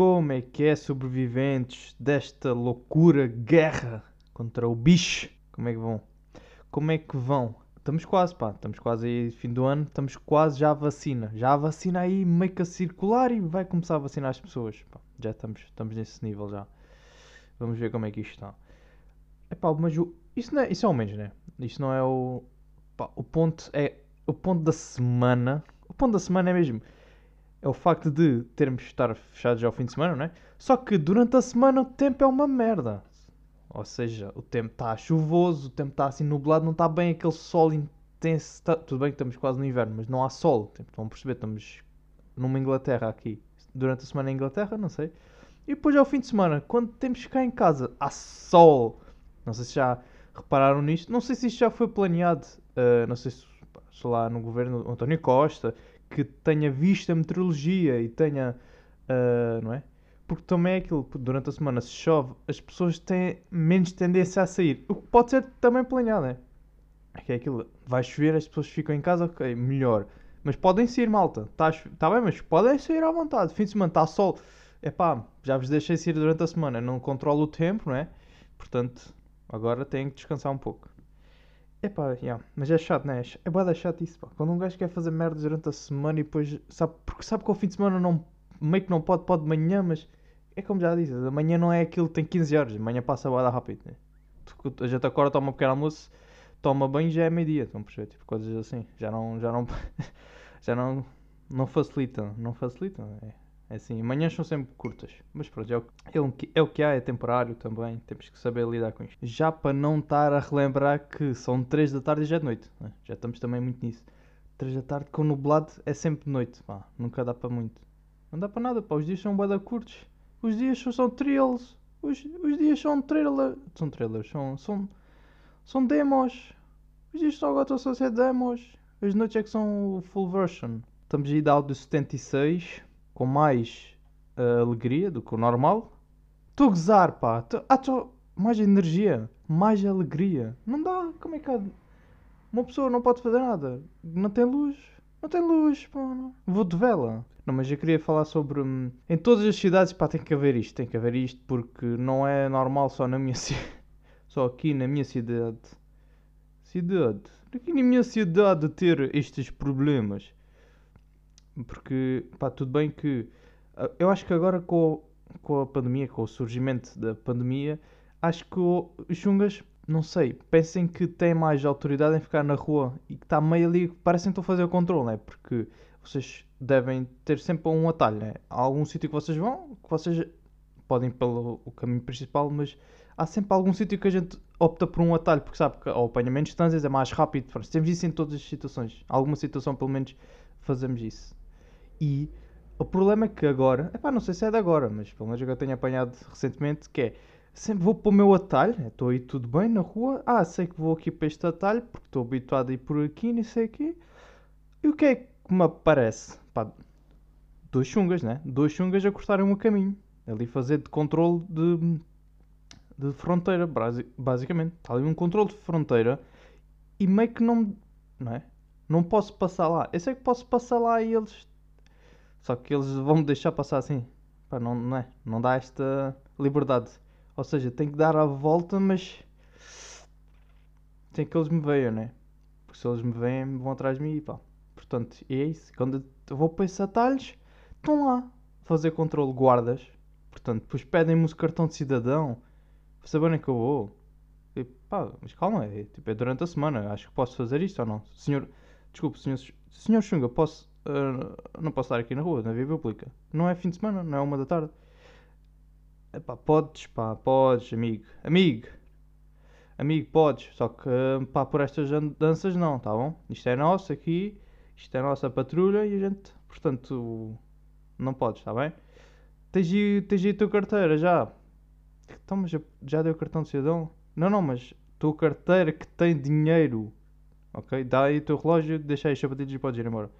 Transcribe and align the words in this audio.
Como 0.00 0.32
é 0.32 0.40
que 0.40 0.64
é 0.64 0.74
sobreviventes 0.74 1.94
desta 2.00 2.54
loucura 2.54 3.26
guerra 3.26 4.02
contra 4.32 4.66
o 4.66 4.74
bicho? 4.74 5.28
Como 5.52 5.68
é 5.68 5.74
que 5.74 5.78
vão? 5.78 6.00
Como 6.70 6.90
é 6.90 6.96
que 6.96 7.18
vão? 7.18 7.54
Estamos 7.76 8.06
quase, 8.06 8.34
pá, 8.34 8.52
estamos 8.52 8.78
quase 8.78 9.06
aí, 9.06 9.30
fim 9.30 9.52
do 9.52 9.66
ano, 9.66 9.82
estamos 9.82 10.16
quase 10.16 10.58
já 10.58 10.70
a 10.70 10.72
vacina. 10.72 11.30
Já 11.34 11.52
a 11.52 11.56
vacina 11.58 12.00
aí 12.00 12.24
meio 12.24 12.50
que 12.50 12.62
a 12.62 12.64
circular 12.64 13.30
e 13.30 13.40
vai 13.40 13.62
começar 13.66 13.96
a 13.96 13.98
vacinar 13.98 14.30
as 14.30 14.40
pessoas. 14.40 14.82
Pá, 14.90 14.98
já 15.22 15.32
estamos, 15.32 15.60
estamos 15.60 15.94
nesse 15.94 16.24
nível 16.24 16.48
já. 16.48 16.66
Vamos 17.58 17.78
ver 17.78 17.90
como 17.90 18.06
é 18.06 18.10
que 18.10 18.22
isto 18.22 18.32
está. 18.32 18.54
Epá, 19.50 19.70
mas 19.74 19.98
o, 19.98 20.14
isso, 20.34 20.54
não 20.54 20.62
é, 20.62 20.72
isso 20.72 20.86
é 20.86 20.88
o 20.88 20.94
menos, 20.94 21.14
né? 21.14 21.30
Isto 21.58 21.82
não 21.82 21.92
é 21.92 22.02
o. 22.02 22.42
Pá, 22.96 23.10
o 23.14 23.22
ponto 23.22 23.68
é. 23.74 23.98
O 24.26 24.32
ponto 24.32 24.62
da 24.62 24.72
semana. 24.72 25.62
O 25.86 25.92
ponto 25.92 26.12
da 26.14 26.18
semana 26.18 26.48
é 26.48 26.54
mesmo 26.54 26.80
é 27.62 27.68
o 27.68 27.72
facto 27.72 28.10
de 28.10 28.42
termos 28.56 28.82
de 28.82 28.88
estar 28.88 29.14
fechados 29.14 29.62
ao 29.62 29.72
fim 29.72 29.84
de 29.84 29.92
semana, 29.92 30.16
não 30.16 30.24
é? 30.24 30.30
Só 30.58 30.76
que 30.76 30.96
durante 30.96 31.36
a 31.36 31.42
semana 31.42 31.82
o 31.82 31.84
tempo 31.84 32.24
é 32.24 32.26
uma 32.26 32.46
merda. 32.48 33.02
Ou 33.68 33.84
seja, 33.84 34.32
o 34.34 34.42
tempo 34.42 34.72
está 34.72 34.96
chuvoso, 34.96 35.68
o 35.68 35.70
tempo 35.70 35.90
está 35.90 36.06
assim 36.06 36.24
nublado, 36.24 36.64
não 36.64 36.72
está 36.72 36.88
bem 36.88 37.10
aquele 37.10 37.32
sol 37.32 37.72
intenso. 37.72 38.62
Tá... 38.62 38.74
Tudo 38.74 39.00
bem 39.00 39.10
que 39.10 39.14
estamos 39.14 39.36
quase 39.36 39.58
no 39.58 39.64
inverno, 39.64 39.94
mas 39.96 40.08
não 40.08 40.24
há 40.24 40.30
sol. 40.30 40.72
Tipo, 40.74 40.90
estão 40.90 41.04
a 41.04 41.08
perceber? 41.08 41.34
Estamos 41.34 41.82
numa 42.36 42.58
Inglaterra 42.58 43.08
aqui. 43.08 43.40
Durante 43.74 44.02
a 44.02 44.06
semana 44.06 44.30
em 44.30 44.34
Inglaterra, 44.34 44.76
não 44.76 44.88
sei. 44.88 45.12
E 45.68 45.74
depois 45.74 45.94
ao 45.94 46.04
fim 46.04 46.18
de 46.18 46.26
semana, 46.26 46.60
quando 46.66 46.88
temos 46.92 47.18
que 47.18 47.24
ficar 47.24 47.44
em 47.44 47.50
casa, 47.50 47.92
há 48.00 48.10
sol. 48.10 49.00
Não 49.46 49.52
sei 49.52 49.64
se 49.64 49.74
já 49.74 49.98
repararam 50.34 50.82
nisto. 50.82 51.12
Não 51.12 51.20
sei 51.20 51.36
se 51.36 51.46
isto 51.46 51.58
já 51.58 51.70
foi 51.70 51.86
planeado. 51.86 52.44
Uh, 52.70 53.06
não 53.06 53.14
sei 53.14 53.30
se, 53.30 53.46
sei 53.92 54.10
lá, 54.10 54.28
no 54.28 54.40
governo 54.40 54.90
António 54.90 55.18
Costa 55.20 55.74
que 56.10 56.24
tenha 56.24 56.70
visto 56.70 57.10
a 57.10 57.14
meteorologia 57.14 58.00
e 58.00 58.08
tenha. 58.08 58.56
Uh, 59.08 59.64
não 59.64 59.72
é? 59.72 59.82
Porque 60.26 60.44
também 60.44 60.74
é 60.74 60.76
aquilo, 60.76 61.08
durante 61.14 61.48
a 61.48 61.52
semana, 61.52 61.80
se 61.80 61.90
chove, 61.90 62.34
as 62.46 62.60
pessoas 62.60 62.98
têm 62.98 63.38
menos 63.50 63.92
tendência 63.92 64.42
a 64.42 64.46
sair. 64.46 64.84
O 64.88 64.94
que 64.94 65.06
pode 65.08 65.30
ser 65.30 65.44
também 65.60 65.82
planeado, 65.82 66.26
é? 66.26 66.36
Que 67.24 67.32
é 67.32 67.34
aquilo, 67.36 67.66
vai 67.84 68.02
chover, 68.04 68.36
as 68.36 68.46
pessoas 68.46 68.68
ficam 68.68 68.94
em 68.94 69.00
casa, 69.00 69.24
ok, 69.24 69.54
melhor. 69.56 70.06
Mas 70.44 70.56
podem 70.56 70.86
sair, 70.86 71.08
malta. 71.08 71.48
Está 71.50 71.72
tá 71.98 72.10
bem, 72.10 72.20
mas 72.20 72.40
podem 72.40 72.78
sair 72.78 73.02
à 73.02 73.10
vontade. 73.10 73.52
Fim 73.54 73.64
de 73.64 73.70
semana 73.70 73.90
está 73.90 74.06
sol. 74.06 74.38
É 74.80 74.90
pá, 74.90 75.24
já 75.42 75.58
vos 75.58 75.68
deixei 75.68 75.96
sair 75.96 76.12
durante 76.12 76.42
a 76.42 76.46
semana. 76.46 76.80
Não 76.80 76.98
controlo 77.00 77.42
o 77.42 77.46
tempo, 77.46 77.90
não 77.90 77.96
é? 77.96 78.08
Portanto, 78.56 79.12
agora 79.48 79.84
tenho 79.84 80.10
que 80.10 80.16
descansar 80.16 80.52
um 80.52 80.58
pouco. 80.58 80.88
Epá, 81.82 82.12
yeah. 82.22 82.42
mas 82.54 82.70
é 82.70 82.76
chato, 82.76 83.06
não 83.06 83.14
é? 83.14 83.22
É 83.44 83.50
boa 83.50 83.72
chato 83.72 84.04
isso, 84.04 84.18
pá. 84.18 84.28
Quando 84.36 84.52
um 84.52 84.58
gajo 84.58 84.76
quer 84.76 84.88
fazer 84.88 85.10
merda 85.10 85.40
durante 85.40 85.68
a 85.68 85.72
semana 85.72 86.20
e 86.20 86.22
depois 86.22 86.60
sabe, 86.68 86.92
porque 87.06 87.22
sabe 87.22 87.42
que 87.42 87.50
ao 87.50 87.54
fim 87.54 87.68
de 87.68 87.74
semana 87.74 87.98
não, 87.98 88.22
meio 88.60 88.84
que 88.84 88.90
não 88.90 89.00
pode, 89.00 89.24
pode 89.24 89.42
de 89.42 89.48
manhã, 89.48 89.82
mas 89.82 90.06
é 90.54 90.60
como 90.60 90.80
já 90.80 90.94
disse, 90.94 91.12
amanhã 91.12 91.56
não 91.56 91.72
é 91.72 91.80
aquilo 91.80 92.08
que 92.08 92.14
tem 92.14 92.24
15 92.24 92.56
horas, 92.56 92.76
amanhã 92.76 93.00
passa 93.00 93.28
a 93.28 93.30
rápido, 93.50 93.80
né? 93.86 93.94
A 94.80 94.86
gente 94.86 95.06
acorda, 95.06 95.30
toma 95.30 95.48
um 95.48 95.52
pequeno 95.52 95.70
almoço, 95.70 96.10
toma 96.60 96.86
banho 96.86 97.08
e 97.08 97.10
já 97.10 97.24
é 97.24 97.30
meio-dia, 97.30 97.62
estão 97.62 97.82
a? 97.82 98.10
Tipo, 98.10 98.26
coisas 98.26 98.54
assim, 98.56 98.86
já 98.98 99.10
não, 99.10 99.40
já 99.40 99.50
não, 99.50 99.66
já 100.60 100.76
não, 100.76 101.04
não 101.48 101.66
facilitam, 101.66 102.34
não 102.36 102.52
facilitam, 102.52 103.18
é. 103.22 103.32
É 103.70 103.76
assim, 103.76 104.02
manhãs 104.02 104.34
são 104.34 104.44
sempre 104.44 104.74
curtas, 104.76 105.12
mas 105.32 105.48
pronto, 105.48 105.72
é 105.72 105.78
o, 105.78 105.84
é, 106.12 106.20
o, 106.20 106.34
é 106.56 106.60
o 106.60 106.66
que 106.66 106.82
há, 106.82 106.90
é 106.90 107.00
temporário 107.00 107.54
também, 107.54 108.00
temos 108.04 108.28
que 108.28 108.36
saber 108.36 108.66
lidar 108.66 108.90
com 108.90 109.04
isto. 109.04 109.16
Já 109.22 109.52
para 109.52 109.72
não 109.72 110.00
estar 110.00 110.32
a 110.32 110.40
relembrar 110.40 111.06
que 111.08 111.32
são 111.36 111.62
3 111.62 111.92
da 111.92 112.00
tarde 112.00 112.22
e 112.22 112.24
já 112.24 112.34
é 112.34 112.38
de 112.40 112.44
noite, 112.44 112.68
né? 112.80 112.92
já 113.04 113.14
estamos 113.14 113.38
também 113.38 113.60
muito 113.60 113.86
nisso. 113.86 114.02
3 114.58 114.74
da 114.74 114.82
tarde 114.82 115.10
com 115.12 115.22
nublado 115.22 115.70
é 115.86 115.94
sempre 115.94 116.24
de 116.24 116.30
noite, 116.30 116.60
pá, 116.64 116.84
nunca 116.98 117.24
dá 117.24 117.32
para 117.32 117.48
muito. 117.48 117.80
Não 118.32 118.40
dá 118.40 118.48
para 118.48 118.60
nada, 118.60 118.82
pá, 118.82 118.96
os 118.96 119.06
dias 119.06 119.20
são 119.20 119.36
bada 119.36 119.56
curtos, 119.60 120.04
os 120.42 120.58
dias 120.58 120.76
são, 120.76 120.92
são 120.92 121.08
trails, 121.08 121.76
os, 122.02 122.24
os 122.24 122.58
dias 122.58 122.80
são 122.80 123.00
trailers, 123.00 123.56
são 123.76 123.88
trailers, 123.88 124.28
são, 124.30 124.56
são, 124.56 124.88
são 125.64 125.86
demos, 125.86 126.52
os 127.14 127.20
dias 127.20 127.36
só 127.36 127.50
agora 127.50 127.72
estão 127.72 127.92
a 127.92 127.94
ser 127.94 128.10
demos, 128.10 128.76
as 129.00 129.14
noites 129.14 129.36
é 129.36 129.44
que 129.44 129.48
são 129.48 130.02
full 130.06 130.28
version. 130.28 130.80
Estamos 131.04 131.30
aí 131.30 131.40
da 131.40 131.52
áudio 131.52 131.74
76 131.76 132.89
com 133.20 133.26
mais 133.26 133.94
uh, 134.38 134.62
alegria 134.62 135.10
do 135.10 135.20
que 135.20 135.34
o 135.34 135.36
normal. 135.36 135.92
Estou 136.52 136.68
a 136.68 136.70
gozar, 136.70 137.12
pá. 137.20 137.42
Tô, 137.42 137.62
ah, 137.68 137.76
tô, 137.76 138.08
mais 138.34 138.58
energia, 138.58 139.28
mais 139.46 139.84
alegria. 139.84 140.56
Não 140.66 140.82
dá, 140.82 141.12
como 141.20 141.34
é 141.34 141.38
que 141.38 141.50
há... 141.50 141.60
Uma 142.50 142.64
pessoa 142.64 142.88
não 142.88 143.02
pode 143.02 143.20
fazer 143.20 143.38
nada. 143.38 143.82
Não 144.02 144.30
tem 144.30 144.46
luz. 144.46 144.74
Não 145.20 145.28
tem 145.28 145.42
luz, 145.42 145.86
pá. 145.88 146.00
Vou 146.46 146.64
de 146.64 146.78
vela. 146.78 147.22
Não, 147.44 147.52
mas 147.52 147.70
eu 147.70 147.76
queria 147.76 148.00
falar 148.00 148.24
sobre. 148.24 148.62
Hum, 148.62 148.90
em 149.06 149.18
todas 149.18 149.44
as 149.44 149.56
cidades, 149.56 149.92
pá, 149.92 150.08
tem 150.08 150.22
que 150.22 150.32
haver 150.32 150.56
isto. 150.56 150.74
Tem 150.74 150.86
que 150.86 150.96
haver 150.96 151.14
isto 151.14 151.42
porque 151.46 151.84
não 151.84 152.26
é 152.26 152.48
normal 152.48 152.88
só 152.88 153.06
na 153.06 153.18
minha 153.18 153.34
cidade. 153.36 153.68
Só 154.28 154.46
aqui 154.46 154.72
na 154.72 154.88
minha 154.88 155.04
cidade. 155.04 155.58
Cidade. 156.62 157.20
Aqui 157.54 157.70
na 157.70 157.82
minha 157.82 158.02
cidade 158.02 158.66
ter 158.70 159.14
estes 159.14 159.50
problemas. 159.50 160.32
Porque, 161.66 162.24
pá, 162.38 162.50
tudo 162.50 162.72
bem 162.72 162.90
que. 162.90 163.28
Ah, 163.76 163.90
eu 163.98 164.10
acho 164.10 164.24
que 164.26 164.32
agora 164.32 164.60
com, 164.60 165.02
com 165.42 165.60
a 165.60 165.66
pandemia, 165.66 166.08
com 166.08 166.22
o 166.22 166.26
surgimento 166.26 166.98
da 166.98 167.14
pandemia, 167.14 167.80
acho 168.22 168.44
que 168.44 168.58
os 168.58 169.16
chungas, 169.16 169.62
não 169.86 170.02
sei, 170.02 170.34
pensem 170.50 170.86
que 170.86 171.06
têm 171.06 171.34
mais 171.34 171.64
autoridade 171.64 172.16
em 172.16 172.20
ficar 172.20 172.42
na 172.42 172.54
rua 172.54 172.94
e 173.08 173.16
que 173.16 173.24
está 173.24 173.40
meio 173.40 173.68
ali, 173.68 173.88
parecem 173.88 174.32
que 174.32 174.40
estão 174.40 174.42
a 174.42 174.44
fazer 174.44 174.64
o 174.64 174.68
controle, 174.68 175.06
né? 175.06 175.16
Porque 175.16 175.66
vocês 176.02 176.44
devem 176.60 177.08
ter 177.24 177.38
sempre 177.38 177.68
um 177.70 177.88
atalho, 177.88 178.18
né? 178.18 178.34
Há 178.48 178.60
algum 178.60 178.84
sítio 178.84 179.08
que 179.08 179.14
vocês 179.14 179.36
vão, 179.36 179.76
que 179.82 179.90
vocês 179.90 180.26
podem 180.86 181.08
ir 181.08 181.12
pelo 181.12 181.58
caminho 181.76 182.00
principal, 182.00 182.50
mas 182.50 182.76
há 183.16 183.26
sempre 183.26 183.54
algum 183.54 183.72
sítio 183.72 183.98
que 183.98 184.08
a 184.08 184.10
gente 184.10 184.38
opta 184.58 184.86
por 184.86 185.02
um 185.02 185.14
atalho, 185.14 185.40
porque 185.40 185.56
sabe 185.56 185.78
que 185.80 185.88
ao 185.88 186.06
apanha 186.06 186.30
menos 186.30 186.48
distâncias, 186.48 186.84
é 186.84 186.88
mais 186.88 187.10
rápido. 187.12 187.46
Temos 187.70 187.88
isso 187.88 188.06
em 188.06 188.10
todas 188.10 188.34
as 188.34 188.42
situações. 188.42 189.04
Alguma 189.08 189.36
situação, 189.36 189.74
pelo 189.74 189.90
menos, 189.90 190.16
fazemos 190.60 191.00
isso. 191.02 191.34
E 192.00 192.28
o 192.78 192.84
problema 192.84 193.26
é 193.26 193.28
que 193.28 193.46
agora, 193.46 193.90
epá, 193.94 194.10
não 194.10 194.20
sei 194.20 194.32
se 194.32 194.44
é 194.44 194.50
de 194.50 194.56
agora, 194.56 194.88
mas 194.88 195.12
pelo 195.12 195.28
menos 195.28 195.46
eu 195.46 195.56
tenho 195.56 195.74
apanhado 195.74 196.16
recentemente, 196.30 196.88
que 196.88 197.00
é 197.02 197.14
sempre 197.52 197.84
vou 197.84 197.94
para 197.94 198.08
o 198.08 198.12
meu 198.12 198.32
atalho, 198.32 198.74
né, 198.78 198.88
estou 198.88 199.10
aí 199.10 199.20
tudo 199.20 199.46
bem 199.46 199.68
na 199.68 199.80
rua, 199.80 200.22
ah, 200.24 200.44
sei 200.44 200.66
que 200.66 200.80
vou 200.80 200.94
aqui 200.94 201.10
para 201.10 201.26
este 201.26 201.46
atalho 201.46 201.82
porque 201.82 202.06
estou 202.06 202.22
habituado 202.22 202.70
a 202.70 202.72
ir 202.72 202.78
por 202.78 203.04
aqui, 203.04 203.32
nem 203.32 203.44
sei 203.44 203.64
aqui. 203.64 203.96
E 204.82 204.88
o 204.88 204.94
que 204.94 205.04
é 205.04 205.14
que 205.16 205.52
me 205.52 205.62
aparece? 205.62 206.38
Pá, 206.54 206.70
dois 207.70 207.86
chungas, 207.86 208.22
né? 208.22 208.40
Dois 208.44 208.72
chungas 208.72 209.04
a 209.04 209.12
cortarem 209.12 209.50
o 209.50 209.56
caminho, 209.56 209.96
ali 210.26 210.46
fazer 210.46 210.78
de 210.78 210.88
controle 210.88 211.44
de, 211.48 212.00
de 212.96 213.12
fronteira, 213.12 213.68
basicamente. 214.16 214.74
Está 214.76 214.94
ali 214.94 215.04
um 215.04 215.14
controle 215.14 215.50
de 215.50 215.56
fronteira 215.56 216.18
e 216.98 217.06
meio 217.06 217.30
que 217.30 217.42
não, 217.42 217.76
não 218.18 218.34
é? 218.34 218.42
Não 218.88 219.02
posso 219.02 219.34
passar 219.34 219.68
lá. 219.68 219.88
Eu 219.92 220.00
sei 220.00 220.14
que 220.14 220.22
posso 220.22 220.46
passar 220.46 220.78
lá 220.78 221.02
e 221.02 221.12
eles 221.14 221.46
só 222.42 222.56
que 222.56 222.74
eles 222.74 222.90
vão 222.90 223.16
me 223.16 223.24
deixar 223.24 223.52
passar 223.52 223.78
assim. 223.78 224.06
Pá, 224.48 224.58
não, 224.58 224.74
não 224.74 224.96
é? 224.96 225.08
Não 225.24 225.40
dá 225.40 225.56
esta 225.56 226.16
liberdade. 226.38 226.90
Ou 227.36 227.44
seja, 227.44 227.70
tem 227.70 227.88
que 227.88 227.96
dar 227.96 228.16
a 228.16 228.24
volta, 228.24 228.80
mas. 228.80 229.22
Tem 231.12 231.26
que 231.26 231.36
eles 231.36 231.48
me 231.48 231.60
vejam, 231.60 231.92
né? 231.92 232.12
Porque 232.66 232.80
se 232.80 232.86
eles 232.86 233.02
me 233.02 233.12
veem, 233.12 233.58
vão 233.58 233.72
atrás 233.72 233.98
de 233.98 234.02
mim 234.02 234.16
e 234.16 234.20
pá. 234.20 234.38
Portanto, 234.74 235.24
é 235.28 235.44
isso. 235.44 235.72
Quando 235.76 236.04
eu 236.28 236.36
vou 236.36 236.48
para 236.48 236.64
esses 236.64 236.80
atalhos, 236.80 237.34
estão 237.76 238.06
lá. 238.06 238.30
Fazer 238.64 238.92
controle 238.92 239.32
guardas. 239.32 239.80
Portanto, 240.30 240.62
depois 240.62 240.84
pedem-me 240.84 241.24
o 241.24 241.36
cartão 241.36 241.66
de 241.66 241.74
cidadão. 241.74 242.38
Para 242.98 243.08
saberem 243.08 243.38
que 243.38 243.48
eu 243.48 243.54
vou. 243.54 243.96
E, 244.56 244.64
pá, 244.64 245.10
mas 245.20 245.34
calma, 245.34 245.64
é, 245.64 245.84
tipo, 245.84 246.08
é 246.10 246.14
durante 246.14 246.42
a 246.44 246.46
semana. 246.46 246.92
Acho 246.92 247.08
que 247.08 247.14
posso 247.14 247.36
fazer 247.36 247.60
isto 247.62 247.80
ou 247.80 247.86
não? 247.86 248.02
Senhor. 248.12 248.48
Desculpe, 248.92 249.20
senhor, 249.20 249.38
senhor 249.70 250.02
Xunga, 250.02 250.28
posso 250.28 250.69
uh, 250.86 251.60
não 251.60 251.72
posso 251.72 251.88
estar 251.88 251.98
aqui 251.98 252.14
na 252.14 252.22
rua, 252.22 252.42
na 252.42 252.52
via 252.52 252.66
pública. 252.66 253.10
Não 253.32 253.48
é 253.48 253.54
fim 253.54 253.70
de 253.70 253.76
semana, 253.76 254.02
não 254.02 254.18
é 254.18 254.20
uma 254.20 254.38
da 254.38 254.46
tarde. 254.46 254.70
Epá, 256.12 256.36
podes, 256.36 256.86
pá, 256.88 257.14
podes, 257.14 257.72
amigo. 257.72 258.04
Amigo! 258.24 258.66
Amigo, 259.78 260.10
podes. 260.10 260.54
Só 260.54 260.68
que, 260.68 260.90
pá, 261.32 261.46
por 261.46 261.60
estas 261.60 261.90
danças 262.18 262.56
não, 262.56 262.78
tá 262.78 262.90
bom? 262.92 263.18
Isto 263.28 263.48
é 263.48 263.56
nosso 263.56 263.92
aqui, 263.92 264.38
isto 264.76 264.94
é 264.96 265.00
nossa 265.00 265.30
patrulha 265.30 265.86
e 265.86 265.94
a 265.94 266.08
gente, 266.08 266.32
portanto, 266.48 267.38
não 267.98 268.12
podes, 268.12 268.42
tá 268.42 268.52
bem? 268.52 268.72
Tens 269.52 269.72
aí, 269.72 270.02
tens 270.02 270.24
aí 270.24 270.30
a 270.32 270.34
tua 270.34 270.48
carteira 270.50 270.98
já. 270.98 271.32
Então, 272.24 272.36
mas 272.36 272.50
já 272.86 273.02
deu 273.02 273.14
cartão 273.14 273.42
de 273.42 273.48
cidadão? 273.48 273.90
Não, 274.14 274.28
não, 274.28 274.42
mas 274.42 274.74
tua 274.98 275.14
carteira 275.14 275.72
que 275.72 275.86
tem 275.86 276.20
dinheiro. 276.20 276.92
Ok? 277.54 277.82
Dá 277.84 278.04
aí 278.04 278.18
o 278.18 278.20
teu 278.20 278.36
relógio, 278.36 278.78
deixa 278.78 279.08
aí 279.08 279.12
as 279.12 279.18
sapatilhas 279.18 279.52
e 279.52 279.58
podes 279.58 279.80
ir 279.80 279.86
embora 279.86 280.10